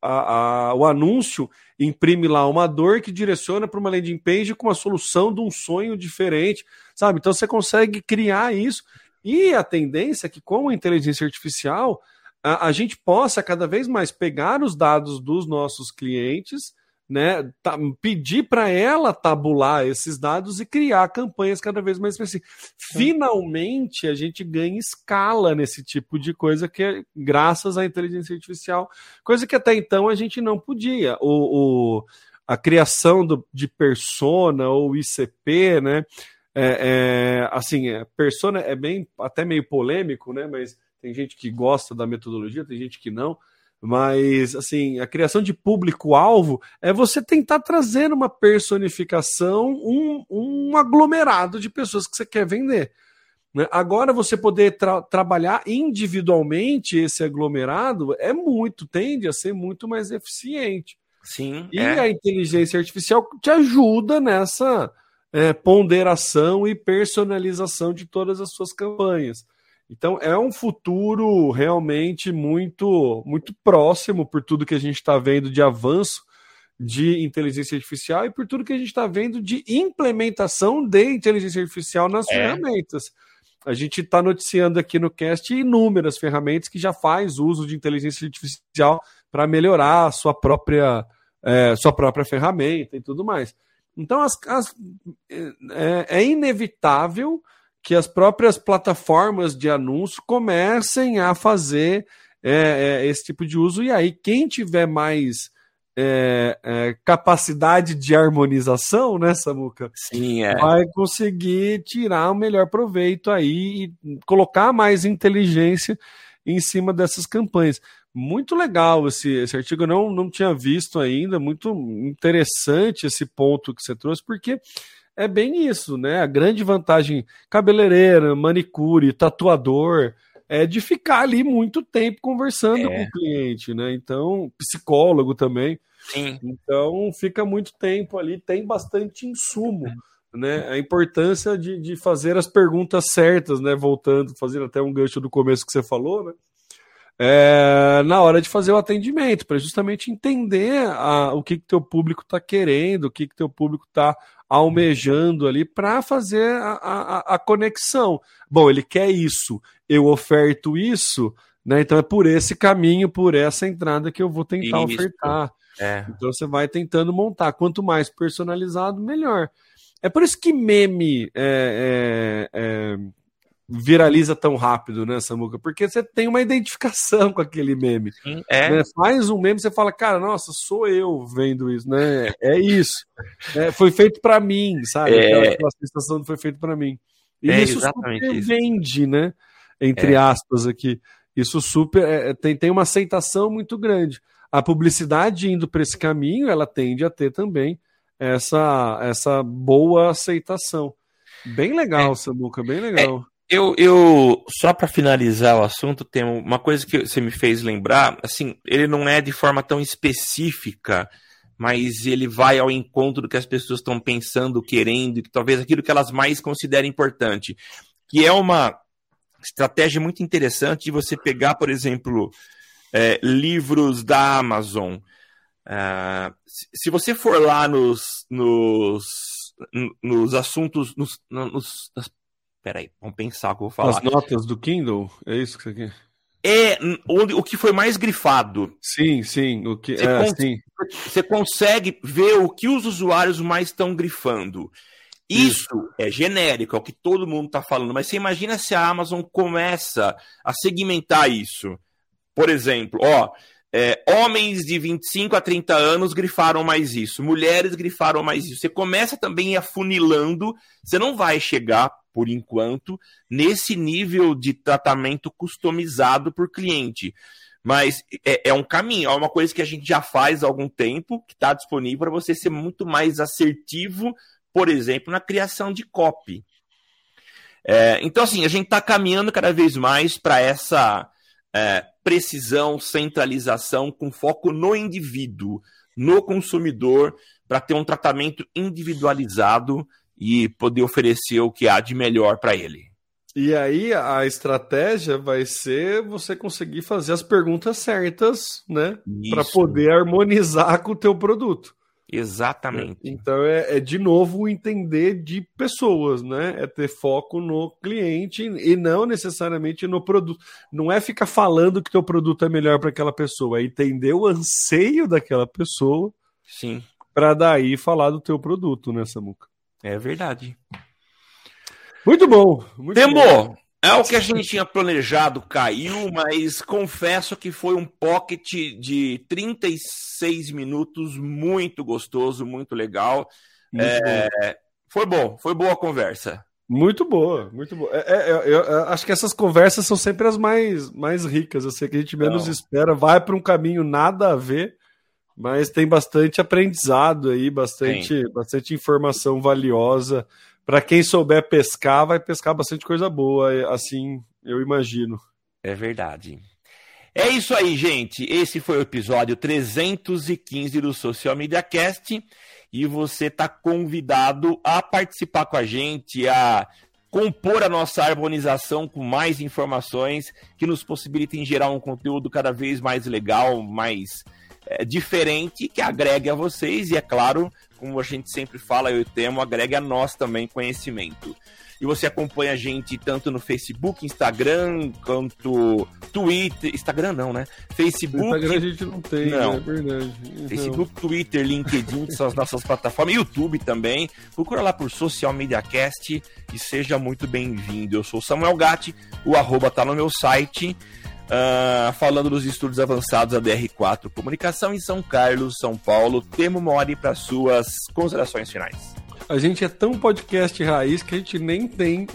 a, 0.03 0.71
a, 0.71 0.75
o 0.75 0.85
anúncio 0.85 1.49
imprime 1.79 2.27
lá 2.27 2.49
uma 2.49 2.67
dor 2.67 3.01
que 3.01 3.13
direciona 3.13 3.69
para 3.69 3.79
uma 3.79 3.91
landing 3.91 4.19
page 4.19 4.53
com 4.55 4.69
a 4.69 4.75
solução 4.75 5.33
de 5.33 5.41
um 5.41 5.51
sonho 5.51 5.97
diferente, 5.97 6.65
sabe? 6.93 7.21
Então 7.21 7.33
você 7.33 7.47
consegue 7.47 8.03
criar 8.03 8.53
isso, 8.53 8.83
e 9.25 9.55
a 9.55 9.63
tendência 9.63 10.27
é 10.27 10.31
que 10.31 10.41
com 10.41 10.69
a 10.69 10.75
inteligência 10.75 11.25
artificial 11.25 12.01
a, 12.45 12.67
a 12.67 12.73
gente 12.73 12.97
possa 12.99 13.43
cada 13.43 13.67
vez 13.67 13.89
mais 13.89 14.13
pegar 14.13 14.63
os 14.63 14.77
dados 14.77 15.19
dos 15.19 15.49
nossos 15.49 15.91
clientes, 15.91 16.75
né, 17.09 17.51
tá, 17.63 17.79
pedir 18.01 18.45
para 18.45 18.69
ela 18.69 19.13
tabular 19.13 19.87
esses 19.87 20.19
dados 20.19 20.61
e 20.61 20.67
criar 20.67 21.09
campanhas 21.09 21.61
cada 21.61 21.81
vez 21.83 21.99
mais 21.99 22.15
específicas. 22.15 22.73
Finalmente, 22.93 24.07
a 24.07 24.15
gente 24.15 24.45
ganha 24.45 24.79
escala 24.79 25.55
nesse 25.55 25.83
tipo 25.83 26.19
de 26.19 26.35
coisa 26.35 26.69
que 26.69 26.83
é 26.83 27.03
graças 27.17 27.77
à 27.79 27.85
inteligência 27.85 28.35
artificial, 28.35 28.91
coisa 29.23 29.47
que 29.47 29.57
até 29.57 29.75
então 29.75 30.09
a 30.09 30.15
gente 30.15 30.41
não 30.41 30.59
podia. 30.59 31.17
O, 31.21 31.99
o 31.99 32.05
a 32.47 32.59
criação 32.59 33.25
do, 33.25 33.47
de 33.53 33.67
persona 33.67 34.69
ou 34.69 34.95
ICP, 34.95 35.81
né? 35.81 36.05
É, 36.55 36.79
é, 37.43 37.49
assim, 37.51 37.89
é, 37.89 38.05
persona 38.17 38.61
é 38.61 38.77
bem 38.77 39.09
até 39.19 39.45
meio 39.45 39.67
polêmico, 39.67 40.33
né? 40.33 40.47
Mas 40.47 40.79
tem 41.05 41.13
gente 41.13 41.37
que 41.37 41.51
gosta 41.51 41.95
da 41.95 42.07
metodologia, 42.07 42.65
tem 42.65 42.79
gente 42.79 42.99
que 42.99 43.11
não. 43.11 43.37
Mas, 43.79 44.57
assim, 44.57 44.99
a 45.01 45.07
criação 45.07 45.43
de 45.43 45.53
público-alvo 45.53 46.63
é 46.81 46.95
você 46.95 47.23
tentar 47.23 47.61
trazer 47.61 48.11
uma 48.11 48.31
personificação, 48.31 49.69
um, 49.85 50.25
um 50.31 50.77
aglomerado 50.79 51.61
de 51.61 51.69
pessoas 51.69 52.07
que 52.07 52.17
você 52.17 52.25
quer 52.25 52.47
vender. 52.47 52.91
Né? 53.53 53.69
Agora, 53.71 54.15
você 54.15 54.35
poder 54.35 54.79
tra 54.79 55.03
trabalhar 55.03 55.63
individualmente 55.67 56.97
esse 56.97 57.23
aglomerado 57.23 58.17
é 58.19 58.33
muito, 58.33 58.87
tende 58.87 59.29
a 59.29 59.33
ser 59.35 59.53
muito 59.53 59.87
mais 59.87 60.11
eficiente. 60.11 60.97
Sim. 61.23 61.69
E 61.71 61.79
é. 61.79 61.99
a 61.99 62.09
inteligência 62.09 62.79
artificial 62.79 63.29
te 63.43 63.51
ajuda 63.51 64.21
nessa 64.21 64.91
é, 65.31 65.53
ponderação 65.53 66.67
e 66.67 66.75
personalização 66.75 67.93
de 67.93 68.07
todas 68.07 68.41
as 68.41 68.53
suas 68.53 68.73
campanhas. 68.73 69.45
Então 69.89 70.19
é 70.21 70.37
um 70.39 70.51
futuro 70.51 71.51
realmente 71.51 72.33
muito 72.33 73.23
muito 73.27 73.55
próximo 73.63 74.27
por 74.27 74.43
tudo 74.43 74.67
que 74.67 74.75
a 74.75 74.81
gente 74.81 74.97
está 74.97 75.19
vendo 75.19 75.51
de 75.51 75.61
avanço 75.61 76.23
de 76.79 77.25
inteligência 77.25 77.77
artificial 77.77 78.27
e 78.27 78.31
por 78.31 78.47
tudo 78.47 78.65
que 78.65 78.73
a 78.73 78.79
gente 78.79 78.89
está 78.89 79.07
vendo 79.07 79.41
de 79.41 79.63
implementação 79.69 80.85
de 80.85 81.05
inteligência 81.05 81.63
artificial 81.63 82.09
nas 82.09 82.29
é. 82.29 82.35
ferramentas. 82.35 83.13
A 83.65 83.73
gente 83.73 84.03
está 84.03 84.23
noticiando 84.23 84.79
aqui 84.79 84.99
no 84.99 85.11
cast 85.11 85.55
inúmeras 85.55 86.19
ferramentas 86.19 86.69
que 86.69 86.79
já 86.79 86.93
faz 86.93 87.39
uso 87.39 87.67
de 87.67 87.75
inteligência 87.75 88.27
artificial 88.27 89.01
para 89.31 89.47
melhorar 89.47 90.07
a 90.07 90.13
sua 90.13 90.35
própria, 90.35 91.07
é, 91.43 91.75
sua 91.77 91.93
própria 91.93 92.25
ferramenta 92.25 92.97
e 92.97 93.01
tudo 93.01 93.25
mais. 93.25 93.55
Então 93.97 94.21
as, 94.21 94.33
as 94.47 94.75
é, 95.73 96.19
é 96.19 96.25
inevitável 96.25 97.41
que 97.85 97.95
as 97.95 98.07
próprias 98.07 98.57
plataformas 98.57 99.55
de 99.55 99.69
anúncio 99.69 100.23
comecem 100.27 101.21
a 101.21 101.35
fazer 101.35 102.07
é, 102.43 103.03
é, 103.03 103.07
esse 103.07 103.25
tipo 103.25 103.47
de 103.47 103.59
uso, 103.59 103.83
e 103.83 103.91
aí 103.91 104.11
quem 104.11 104.49
tiver 104.49 104.87
mais 104.87 105.51
é, 105.97 106.59
é 106.63 106.97
capacidade 107.05 107.95
de 107.95 108.17
harmonização, 108.17 109.19
né, 109.19 109.35
Samuca? 109.35 109.93
Sim, 109.95 110.43
é. 110.43 110.57
Vai 110.57 110.85
conseguir 110.95 111.83
tirar 111.85 112.31
o 112.31 112.35
melhor 112.35 112.69
proveito 112.69 113.31
aí 113.31 113.93
e 114.03 114.19
colocar 114.27 114.73
mais 114.73 115.05
inteligência 115.05 115.99
em 116.45 116.59
cima 116.61 116.93
dessas 116.93 117.27
campanhas. 117.27 117.81
Muito 118.15 118.57
legal 118.57 119.07
esse, 119.09 119.31
esse 119.31 119.57
artigo, 119.57 119.83
eu 119.83 119.89
não, 119.89 120.11
não 120.11 120.31
tinha 120.31 120.55
visto 120.55 120.99
ainda, 120.99 121.39
muito 121.39 121.71
interessante 121.71 123.07
esse 123.07 123.27
ponto 123.27 123.75
que 123.75 123.83
você 123.83 123.95
trouxe, 123.95 124.23
porque 124.25 124.59
é 125.17 125.29
bem 125.29 125.67
isso, 125.67 125.97
né? 125.97 126.21
A 126.21 126.27
grande 126.27 126.65
vantagem 126.65 127.25
cabeleireira, 127.49 128.35
manicure, 128.35 129.13
tatuador, 129.13 130.15
é 130.49 130.67
de 130.67 130.81
ficar 130.81 131.21
ali 131.21 131.43
muito 131.43 131.83
tempo 131.83 132.19
conversando 132.21 132.91
é. 132.91 132.97
com 132.97 133.03
o 133.03 133.11
cliente, 133.11 133.75
né? 133.75 133.95
Então, 133.95 134.53
psicólogo 134.59 135.35
também. 135.35 135.79
Sim. 136.13 136.39
Então, 136.43 137.11
fica 137.19 137.45
muito 137.45 137.73
tempo 137.79 138.19
ali, 138.19 138.39
tem 138.39 138.67
bastante 138.67 139.27
insumo. 139.27 139.87
Né, 140.37 140.69
a 140.69 140.77
importância 140.77 141.57
de, 141.57 141.81
de 141.81 141.95
fazer 141.95 142.37
as 142.37 142.49
perguntas 142.49 143.05
certas, 143.13 143.61
né? 143.61 143.77
Voltando, 143.77 144.35
fazendo 144.37 144.65
até 144.65 144.83
um 144.83 144.93
gancho 144.93 145.21
do 145.21 145.31
começo 145.31 145.65
que 145.65 145.71
você 145.71 145.81
falou, 145.81 146.25
né? 146.25 146.33
É, 147.19 148.03
na 148.05 148.21
hora 148.21 148.41
de 148.41 148.49
fazer 148.49 148.73
o 148.73 148.77
atendimento, 148.77 149.47
para 149.47 149.59
justamente 149.59 150.11
entender 150.11 150.87
a, 150.89 151.33
o 151.33 151.43
que, 151.43 151.59
que 151.59 151.67
teu 151.67 151.81
público 151.81 152.23
está 152.23 152.41
querendo, 152.41 153.05
o 153.05 153.11
que, 153.11 153.29
que 153.29 153.37
teu 153.37 153.49
público 153.49 153.87
está 153.87 154.17
almejando 154.49 155.47
ali 155.47 155.65
para 155.65 156.03
fazer 156.03 156.57
a, 156.57 156.73
a, 156.73 157.35
a, 157.35 157.39
conexão. 157.39 158.21
Bom, 158.51 158.69
ele 158.69 158.83
quer 158.83 159.11
isso, 159.11 159.61
eu 159.89 160.07
oferto 160.07 160.77
isso, 160.77 161.33
né? 161.65 161.81
Então 161.81 161.99
é 161.99 162.03
por 162.03 162.27
esse 162.27 162.57
caminho, 162.57 163.09
por 163.09 163.35
essa 163.35 163.67
entrada 163.67 164.11
que 164.13 164.23
eu 164.23 164.29
vou 164.29 164.45
tentar 164.45 164.83
isso. 164.83 164.95
ofertar. 164.95 165.53
É. 165.81 166.05
Então 166.09 166.33
você 166.33 166.47
vai 166.47 166.69
tentando 166.69 167.13
montar. 167.13 167.53
Quanto 167.53 167.83
mais 167.83 168.09
personalizado, 168.09 169.01
melhor. 169.01 169.51
É 170.03 170.09
por 170.09 170.23
isso 170.23 170.39
que 170.39 170.53
meme 170.53 171.31
é, 171.35 172.49
é, 172.53 172.61
é 172.61 172.99
viraliza 173.69 174.37
tão 174.37 174.57
rápido, 174.57 175.07
né, 175.07 175.21
Samuca? 175.21 175.59
Porque 175.59 175.89
você 175.89 176.03
tem 176.03 176.29
uma 176.29 176.43
identificação 176.43 177.33
com 177.33 177.41
aquele 177.41 177.75
meme. 177.75 178.13
Sim, 178.13 178.43
é. 178.49 178.71
Né? 178.71 178.83
Faz 178.95 179.31
um 179.31 179.41
meme, 179.41 179.61
você 179.61 179.71
fala, 179.71 179.93
cara, 179.93 180.19
nossa, 180.19 180.53
sou 180.53 180.87
eu 180.87 181.25
vendo 181.27 181.71
isso, 181.73 181.89
né? 181.89 182.33
É 182.41 182.59
isso. 182.59 183.07
é, 183.57 183.73
foi 183.73 183.91
feito 183.91 184.21
para 184.21 184.39
mim, 184.39 184.85
sabe? 184.85 185.17
É... 185.17 185.53
Aquela 185.53 185.71
sensação 185.79 186.25
foi 186.25 186.37
feito 186.37 186.59
para 186.59 186.77
mim. 186.77 186.99
E 187.43 187.51
é 187.51 187.63
isso 187.63 187.81
super 187.81 188.35
isso. 188.35 188.49
vende, 188.49 189.07
né? 189.07 189.33
Entre 189.81 190.15
é. 190.15 190.17
aspas 190.17 190.67
aqui. 190.67 191.01
Isso 191.37 191.61
super 191.61 192.03
é, 192.03 192.31
é, 192.31 192.35
tem, 192.35 192.57
tem 192.57 192.71
uma 192.71 192.83
aceitação 192.83 193.51
muito 193.51 193.77
grande. 193.77 194.21
A 194.53 194.63
publicidade 194.63 195.51
indo 195.51 195.67
para 195.67 195.83
esse 195.83 195.99
caminho, 195.99 196.49
ela 196.49 196.67
tende 196.67 197.05
a 197.05 197.11
ter 197.11 197.33
também 197.33 197.79
essa, 198.19 198.99
essa 199.03 199.43
boa 199.43 200.11
aceitação. 200.11 200.95
Bem 201.45 201.75
legal, 201.75 202.13
é, 202.13 202.15
Samuca, 202.15 202.63
bem 202.63 202.81
legal. 202.81 203.27
Eu, 203.49 203.75
eu 203.77 204.43
só 204.49 204.73
para 204.73 204.89
finalizar 204.89 205.57
o 205.59 205.63
assunto, 205.63 206.05
tem 206.05 206.25
uma 206.25 206.59
coisa 206.59 206.87
que 206.87 207.01
você 207.01 207.21
me 207.21 207.31
fez 207.31 207.63
lembrar. 207.63 208.19
Assim, 208.23 208.57
ele 208.65 208.87
não 208.87 209.09
é 209.09 209.21
de 209.21 209.33
forma 209.33 209.63
tão 209.63 209.81
específica, 209.81 211.09
mas 211.59 212.07
ele 212.07 212.27
vai 212.27 212.59
ao 212.59 212.71
encontro 212.71 213.23
do 213.23 213.29
que 213.29 213.37
as 213.37 213.47
pessoas 213.47 213.81
estão 213.81 214.01
pensando, 214.01 214.63
querendo, 214.63 215.19
e 215.19 215.23
talvez 215.23 215.61
aquilo 215.61 215.83
que 215.83 215.91
elas 215.91 216.11
mais 216.11 216.41
considerem 216.41 216.91
importante. 216.91 217.55
Que 218.09 218.25
é 218.25 218.33
uma 218.33 218.75
estratégia 219.43 220.01
muito 220.01 220.23
interessante 220.23 220.85
de 220.85 220.91
você 220.91 221.17
pegar, 221.17 221.55
por 221.55 221.69
exemplo, 221.69 222.31
é, 222.93 223.21
livros 223.23 224.03
da 224.03 224.39
Amazon. 224.39 224.97
Uh, 225.67 226.35
se 226.47 226.91
você 226.91 227.15
for 227.15 227.41
lá 227.41 227.67
nos, 227.69 228.27
nos, 228.31 229.05
nos 230.03 230.35
assuntos, 230.35 230.95
nos, 230.97 231.19
nos, 231.31 231.91
nas 231.97 232.11
Peraí, 232.65 232.91
vamos 232.99 233.15
pensar 233.15 233.53
o 233.53 233.57
que 233.57 233.63
eu 233.63 233.69
vou 233.69 233.71
falar. 233.71 233.91
As 233.91 234.03
notas 234.03 234.47
do 234.47 234.57
Kindle? 234.57 235.11
É 235.27 235.37
isso 235.37 235.59
que 235.59 235.65
você 235.65 235.75
quer? 235.75 235.95
É 236.43 236.79
onde, 237.07 237.35
o 237.35 237.43
que 237.43 237.59
foi 237.59 237.73
mais 237.73 237.99
grifado. 237.99 238.75
Sim, 238.81 239.23
sim. 239.23 239.67
O 239.67 239.77
que, 239.77 239.99
você, 239.99 240.07
é, 240.07 240.35
sim. 240.35 240.57
você 241.07 241.23
consegue 241.23 242.01
ver 242.03 242.39
o 242.39 242.49
que 242.49 242.67
os 242.67 242.87
usuários 242.87 243.39
mais 243.39 243.69
estão 243.69 243.95
grifando. 243.95 244.71
Isso 245.29 245.69
é 245.99 246.11
genérico, 246.11 246.75
é 246.75 246.79
o 246.79 246.83
que 246.83 246.93
todo 246.93 247.27
mundo 247.27 247.47
está 247.47 247.63
falando. 247.63 247.93
Mas 247.93 248.07
você 248.07 248.17
imagina 248.17 248.57
se 248.57 248.75
a 248.75 248.89
Amazon 248.89 249.21
começa 249.21 250.17
a 250.43 250.53
segmentar 250.55 251.31
isso. 251.31 251.79
Por 252.35 252.49
exemplo, 252.49 252.99
ó, 253.03 253.31
é, 253.75 254.03
homens 254.09 254.61
de 254.61 254.79
25 254.79 255.37
a 255.37 255.41
30 255.41 255.75
anos 255.75 256.15
grifaram 256.15 256.65
mais 256.65 256.95
isso, 256.95 257.23
mulheres 257.23 257.75
grifaram 257.75 258.23
mais 258.23 258.47
isso. 258.47 258.61
Você 258.61 258.69
começa 258.69 259.17
também 259.19 259.57
afunilando, 259.57 260.55
você 260.83 260.99
não 260.99 261.17
vai 261.17 261.41
chegar, 261.41 261.91
por 262.15 262.29
enquanto, 262.29 262.99
nesse 263.29 263.75
nível 263.75 264.37
de 264.37 264.55
tratamento 264.55 265.31
customizado 265.37 266.33
por 266.33 266.49
cliente. 266.49 267.13
Mas 267.63 268.05
é, 268.25 268.51
é, 268.51 268.55
um 268.55 268.63
caminho, 268.63 269.11
é 269.11 269.15
uma 269.15 269.29
coisa 269.29 269.53
que 269.53 269.61
a 269.61 269.65
gente 269.65 269.85
já 269.85 270.01
faz 270.01 270.45
há 270.45 270.47
algum 270.47 270.69
tempo, 270.69 271.25
que 271.27 271.35
está 271.35 271.53
disponível 271.53 271.99
para 271.99 272.11
você 272.11 272.35
ser 272.35 272.51
muito 272.51 272.87
mais 272.87 273.19
assertivo, 273.19 274.15
por 274.53 274.69
exemplo, 274.69 275.11
na 275.11 275.19
criação 275.19 275.73
de 275.73 275.83
copy. 275.83 276.45
É, 277.67 277.99
então, 278.03 278.23
assim, 278.23 278.45
a 278.45 278.49
gente 278.49 278.65
está 278.65 278.81
caminhando 278.81 279.33
cada 279.33 279.53
vez 279.53 279.77
mais 279.77 280.17
para 280.17 280.39
essa 280.39 281.11
é, 281.53 281.85
precisão, 282.05 282.79
centralização, 282.79 283.91
com 283.91 284.13
foco 284.13 284.53
no 284.53 284.77
indivíduo, 284.77 285.61
no 285.97 286.23
consumidor, 286.23 287.17
para 287.49 287.61
ter 287.61 287.75
um 287.75 287.85
tratamento 287.85 288.47
individualizado 288.55 289.87
e 290.19 290.49
poder 290.49 290.83
oferecer 290.83 291.41
o 291.41 291.51
que 291.51 291.69
há 291.69 291.81
de 291.81 291.95
melhor 291.95 292.39
para 292.39 292.55
ele. 292.55 292.95
E 293.37 293.53
aí 293.53 293.93
a 293.93 294.25
estratégia 294.25 295.19
vai 295.19 295.45
ser 295.45 296.03
você 296.03 296.37
conseguir 296.37 296.83
fazer 296.83 297.13
as 297.13 297.23
perguntas 297.23 297.79
certas, 297.79 298.63
né? 298.69 298.97
Para 299.29 299.45
poder 299.45 299.91
harmonizar 299.91 300.81
com 300.83 300.93
o 300.93 300.97
teu 300.97 301.17
produto. 301.17 301.75
Exatamente. 302.17 303.01
Então 303.03 303.43
é, 303.45 303.77
é, 303.77 303.81
de 303.81 303.99
novo 303.99 304.49
entender 304.49 305.21
de 305.21 305.41
pessoas, 305.57 306.23
né? 306.23 306.55
É 306.59 306.67
ter 306.69 306.87
foco 306.87 307.41
no 307.41 307.73
cliente 307.83 308.45
e 308.45 308.77
não 308.77 309.05
necessariamente 309.05 309.85
no 309.89 310.01
produto. 310.01 310.39
Não 310.73 310.93
é 310.93 311.01
ficar 311.01 311.27
falando 311.27 311.83
que 311.83 311.91
teu 311.91 312.05
produto 312.05 312.45
é 312.45 312.49
melhor 312.49 312.79
para 312.79 312.91
aquela 312.91 313.13
pessoa, 313.13 313.59
é 313.59 313.65
entender 313.65 314.13
o 314.13 314.29
anseio 314.29 315.09
daquela 315.09 315.47
pessoa. 315.47 316.13
Sim. 316.47 316.85
Para 317.13 317.35
daí 317.35 317.77
falar 317.77 318.11
do 318.11 318.21
teu 318.21 318.39
produto, 318.39 318.93
né, 318.93 319.05
Samuca? 319.05 319.49
É 319.85 319.99
verdade. 319.99 320.57
Muito 322.07 322.27
bom. 322.27 322.65
Muito 322.79 322.99
Tembo, 322.99 323.21
bom. 323.21 323.55
é 323.83 323.93
o 323.93 324.03
que 324.03 324.17
a 324.17 324.21
gente 324.21 324.49
tinha 324.49 324.65
planejado, 324.65 325.43
caiu, 325.43 326.11
mas 326.11 326.63
confesso 326.63 327.37
que 327.37 327.53
foi 327.53 327.75
um 327.75 327.85
pocket 327.85 328.51
de 328.81 329.23
36 329.29 330.51
minutos, 330.53 331.19
muito 331.19 331.85
gostoso, 331.85 332.47
muito 332.47 332.75
legal. 332.75 333.29
Muito 333.71 333.87
é, 333.87 334.29
bom. 334.31 334.55
Foi 334.89 335.05
bom, 335.07 335.39
foi 335.39 335.55
boa 335.55 335.73
a 335.73 335.77
conversa. 335.77 336.43
Muito 336.67 337.05
boa, 337.05 337.51
muito 337.53 337.77
boa. 337.77 337.91
É, 337.93 338.15
é, 338.15 338.31
eu, 338.31 338.63
eu, 338.63 338.85
acho 338.89 339.05
que 339.05 339.13
essas 339.13 339.35
conversas 339.35 339.85
são 339.85 339.99
sempre 339.99 340.27
as 340.27 340.39
mais, 340.39 340.91
mais 340.93 341.27
ricas. 341.27 341.67
Eu 341.67 341.71
sei 341.71 341.89
que 341.89 341.97
a 341.97 342.01
gente 342.01 342.17
menos 342.17 342.47
Não. 342.47 342.53
espera, 342.53 342.95
vai 342.95 343.21
para 343.21 343.37
um 343.37 343.43
caminho 343.43 343.85
nada 343.85 344.33
a 344.33 344.37
ver, 344.37 344.79
mas 345.37 345.71
tem 345.71 345.87
bastante 345.87 346.41
aprendizado 346.41 347.31
aí, 347.31 347.51
bastante, 347.51 348.23
bastante 348.33 348.75
informação 348.75 349.41
valiosa 349.41 350.27
para 350.67 350.81
quem 350.81 351.03
souber 351.03 351.49
pescar, 351.49 352.07
vai 352.07 352.19
pescar 352.19 352.55
bastante 352.55 352.85
coisa 352.85 353.11
boa, 353.11 353.73
assim 353.73 354.23
eu 354.45 354.61
imagino. 354.61 355.19
É 355.63 355.75
verdade. 355.75 356.41
É 357.15 357.29
isso 357.29 357.55
aí, 357.55 357.77
gente. 357.77 358.25
Esse 358.25 358.61
foi 358.61 358.79
o 358.79 358.83
episódio 358.83 359.37
315 359.37 360.81
do 360.81 360.93
Social 360.93 361.37
Media 361.37 361.63
Cast 361.63 362.23
e 362.73 362.87
você 362.87 363.27
está 363.27 363.49
convidado 363.49 364.59
a 364.65 364.83
participar 364.83 365.47
com 365.47 365.57
a 365.57 365.65
gente, 365.65 366.27
a 366.27 366.67
compor 367.11 367.63
a 367.63 367.69
nossa 367.69 368.03
harmonização 368.03 368.89
com 368.89 369.05
mais 369.05 369.41
informações 369.41 370.33
que 370.59 370.67
nos 370.67 370.83
possibilitem 370.83 371.45
gerar 371.45 371.71
um 371.71 371.79
conteúdo 371.79 372.29
cada 372.29 372.53
vez 372.53 372.81
mais 372.81 373.07
legal, 373.07 373.63
mais 373.63 374.25
é, 374.67 374.85
diferente, 374.85 375.69
que 375.69 375.81
agregue 375.81 376.31
a 376.31 376.35
vocês 376.35 376.91
e, 376.91 376.97
é 376.97 377.01
claro, 377.01 377.53
como 377.79 377.99
a 377.99 378.03
gente 378.03 378.31
sempre 378.31 378.59
fala, 378.59 378.91
eu 378.91 379.05
temo, 379.05 379.41
agrega 379.41 379.79
a 379.79 379.81
nós 379.81 380.15
também 380.15 380.47
conhecimento. 380.47 381.37
E 381.81 381.87
você 381.87 382.07
acompanha 382.07 382.53
a 382.53 382.57
gente 382.57 382.97
tanto 382.97 383.31
no 383.31 383.39
Facebook, 383.39 384.07
Instagram, 384.07 384.93
quanto 385.05 385.87
Twitter. 386.13 386.73
Instagram 386.73 387.13
não, 387.13 387.33
né? 387.33 387.47
Facebook. 387.75 388.25
Instagram 388.25 388.57
a 388.57 388.61
gente 388.61 388.85
não 388.87 389.01
tem, 389.03 389.27
não. 389.27 389.55
é 389.55 389.61
verdade. 389.61 390.15
Facebook, 390.49 390.93
não. 390.95 391.01
Twitter, 391.01 391.45
LinkedIn, 391.45 392.11
são 392.13 392.27
as 392.27 392.35
nossas 392.35 392.63
plataformas, 392.65 393.15
YouTube 393.15 393.59
também. 393.59 394.09
Procura 394.35 394.63
lá 394.63 394.73
por 394.73 394.91
Social 394.91 395.33
Media 395.33 395.61
Cast 395.61 396.23
e 396.53 396.59
seja 396.59 396.99
muito 396.99 397.27
bem-vindo. 397.27 397.97
Eu 397.97 398.05
sou 398.05 398.23
Samuel 398.23 398.57
Gatti, 398.57 398.95
o 399.27 399.37
arroba 399.37 399.71
tá 399.71 399.85
no 399.85 399.95
meu 399.95 400.09
site. 400.09 400.77
Uh, 401.25 401.91
falando 401.95 402.29
dos 402.29 402.45
estudos 402.45 402.79
avançados 402.79 403.33
da 403.33 403.41
DR4 403.41 404.11
Comunicação 404.15 404.75
em 404.75 404.79
São 404.79 405.03
Carlos, 405.03 405.55
São 405.59 405.77
Paulo. 405.77 406.21
Temo 406.21 406.61
Mori 406.61 406.95
para 406.95 407.15
suas 407.15 407.67
considerações 407.95 408.51
finais. 408.51 408.95
A 409.27 409.39
gente 409.39 409.65
é 409.65 409.69
tão 409.69 409.99
podcast 409.99 410.63
raiz 410.63 411.03
que 411.03 411.15
a 411.15 411.19
gente 411.19 411.39
nem 411.39 411.67
tem 411.67 412.07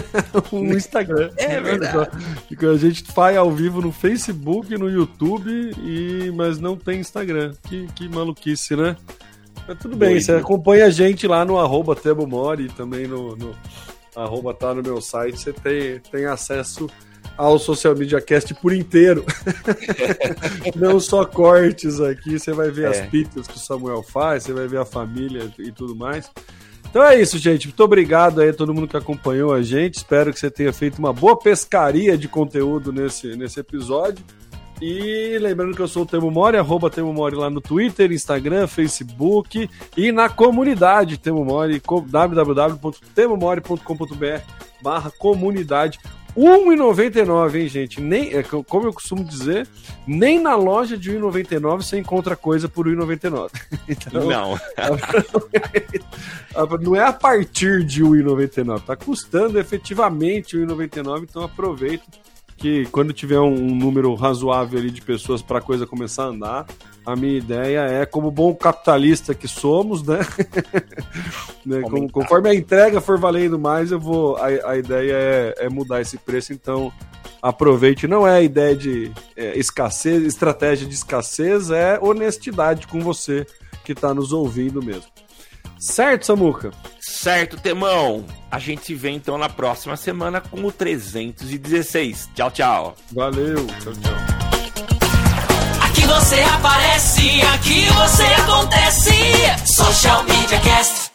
um 0.50 0.72
Instagram. 0.72 1.30
É 1.36 1.60
verdade. 1.60 2.10
A 2.50 2.76
gente 2.78 3.02
faz 3.12 3.36
ao 3.36 3.50
vivo 3.50 3.82
no 3.82 3.92
Facebook, 3.92 4.76
no 4.78 4.88
YouTube, 4.88 5.72
e 5.78 6.32
mas 6.34 6.58
não 6.58 6.74
tem 6.74 7.00
Instagram. 7.00 7.52
Que, 7.64 7.86
que 7.88 8.08
maluquice, 8.08 8.74
né? 8.74 8.96
Mas 9.68 9.78
tudo 9.78 9.94
bem, 9.94 10.10
Doido. 10.10 10.24
você 10.24 10.32
acompanha 10.32 10.86
a 10.86 10.90
gente 10.90 11.26
lá 11.26 11.44
no 11.44 11.58
arroba 11.58 11.94
Temo 11.94 12.26
Mori, 12.26 12.68
também 12.70 13.06
no, 13.06 13.36
no 13.36 13.54
arroba 14.16 14.54
tá 14.54 14.74
no 14.74 14.82
meu 14.82 15.02
site, 15.02 15.38
você 15.38 15.52
tem, 15.52 16.00
tem 16.10 16.24
acesso 16.24 16.88
ao 17.36 17.58
Social 17.58 17.96
Media 17.96 18.20
Cast 18.20 18.54
por 18.54 18.72
inteiro. 18.72 19.24
Não 20.76 21.00
só 21.00 21.24
cortes 21.24 22.00
aqui, 22.00 22.38
você 22.38 22.52
vai 22.52 22.70
ver 22.70 22.84
é. 22.84 22.88
as 22.88 23.00
pitas 23.08 23.46
que 23.46 23.56
o 23.56 23.60
Samuel 23.60 24.02
faz, 24.02 24.44
você 24.44 24.52
vai 24.52 24.66
ver 24.66 24.78
a 24.78 24.84
família 24.84 25.50
e 25.58 25.72
tudo 25.72 25.96
mais. 25.96 26.30
Então 26.88 27.02
é 27.02 27.20
isso, 27.20 27.38
gente. 27.38 27.66
Muito 27.66 27.82
obrigado 27.82 28.40
aí 28.40 28.50
a 28.50 28.54
todo 28.54 28.72
mundo 28.72 28.86
que 28.86 28.96
acompanhou 28.96 29.52
a 29.52 29.62
gente. 29.62 29.96
Espero 29.96 30.32
que 30.32 30.38
você 30.38 30.48
tenha 30.48 30.72
feito 30.72 30.98
uma 30.98 31.12
boa 31.12 31.36
pescaria 31.36 32.16
de 32.16 32.28
conteúdo 32.28 32.92
nesse, 32.92 33.36
nesse 33.36 33.58
episódio. 33.58 34.24
E 34.80 35.36
lembrando 35.38 35.74
que 35.74 35.82
eu 35.82 35.88
sou 35.88 36.04
o 36.04 36.06
Temo 36.06 36.30
Mori, 36.30 36.56
arroba 36.56 36.90
Temo 36.90 37.12
Mori 37.12 37.36
lá 37.36 37.48
no 37.48 37.60
Twitter, 37.60 38.10
Instagram, 38.12 38.66
Facebook 38.66 39.70
e 39.96 40.10
na 40.12 40.28
comunidade 40.28 41.18
Temo 41.18 41.44
Mori, 41.44 41.80
www.temomori.com.br 41.80 44.40
barra 44.82 45.10
comunidade. 45.10 45.98
1,99, 46.36 47.54
hein, 47.54 47.68
gente? 47.68 48.00
Nem, 48.00 48.34
é, 48.34 48.42
como 48.42 48.86
eu 48.86 48.92
costumo 48.92 49.24
dizer, 49.24 49.68
nem 50.06 50.40
na 50.40 50.56
loja 50.56 50.96
de 50.96 51.12
1,99 51.12 51.82
você 51.82 51.98
encontra 51.98 52.36
coisa 52.36 52.68
por 52.68 52.86
1,99. 52.86 53.50
Então, 53.86 54.24
não. 54.24 54.58
não 56.80 56.96
é 56.96 57.06
a 57.06 57.12
partir 57.12 57.84
de 57.84 58.02
1,99. 58.02 58.82
Tá 58.82 58.96
custando 58.96 59.58
efetivamente 59.58 60.56
1,99, 60.56 61.24
então 61.24 61.44
aproveita 61.44 62.04
que 62.56 62.86
quando 62.86 63.12
tiver 63.12 63.40
um, 63.40 63.54
um 63.54 63.74
número 63.74 64.14
razoável 64.14 64.78
ali 64.78 64.90
de 64.90 65.02
pessoas 65.02 65.42
para 65.42 65.58
a 65.58 65.62
coisa 65.62 65.86
começar 65.86 66.24
a 66.24 66.28
andar, 66.28 66.66
a 67.04 67.14
minha 67.14 67.36
ideia 67.36 67.80
é, 67.80 68.06
como 68.06 68.30
bom 68.30 68.54
capitalista 68.54 69.34
que 69.34 69.46
somos, 69.46 70.02
né? 70.02 70.20
né? 71.64 71.82
Como, 71.82 72.10
conforme 72.10 72.48
a 72.48 72.54
entrega 72.54 73.00
for 73.00 73.18
valendo 73.18 73.58
mais, 73.58 73.90
eu 73.90 74.00
vou. 74.00 74.36
A, 74.36 74.46
a 74.70 74.76
ideia 74.76 75.12
é, 75.12 75.54
é, 75.58 75.68
mudar 75.68 76.00
esse 76.00 76.16
preço, 76.16 76.52
então 76.52 76.92
aproveite. 77.42 78.06
Não 78.08 78.26
é 78.26 78.36
a 78.36 78.42
ideia 78.42 78.74
de 78.74 79.12
é, 79.36 79.58
escassez, 79.58 80.22
estratégia 80.24 80.88
de 80.88 80.94
escassez, 80.94 81.70
é 81.70 81.98
honestidade 82.00 82.86
com 82.86 83.00
você 83.00 83.46
que 83.84 83.92
está 83.92 84.14
nos 84.14 84.32
ouvindo 84.32 84.82
mesmo. 84.82 85.10
Certo, 85.84 86.24
Samuca? 86.24 86.70
Certo, 86.98 87.58
Temão. 87.58 88.24
A 88.50 88.58
gente 88.58 88.86
se 88.86 88.94
vê 88.94 89.10
então 89.10 89.36
na 89.36 89.50
próxima 89.50 89.96
semana 89.98 90.40
com 90.40 90.64
o 90.64 90.72
316. 90.72 92.30
Tchau, 92.34 92.50
tchau. 92.50 92.96
Valeu. 93.12 93.66
Tchau, 93.66 93.92
tchau. 93.92 94.14
Aqui 95.82 96.06
você 96.06 96.40
aparece, 96.40 97.42
aqui 97.42 97.84
você 97.84 98.24
acontece. 98.24 99.12
Social 99.66 100.24
Media 100.24 100.58
Cast. 100.60 101.13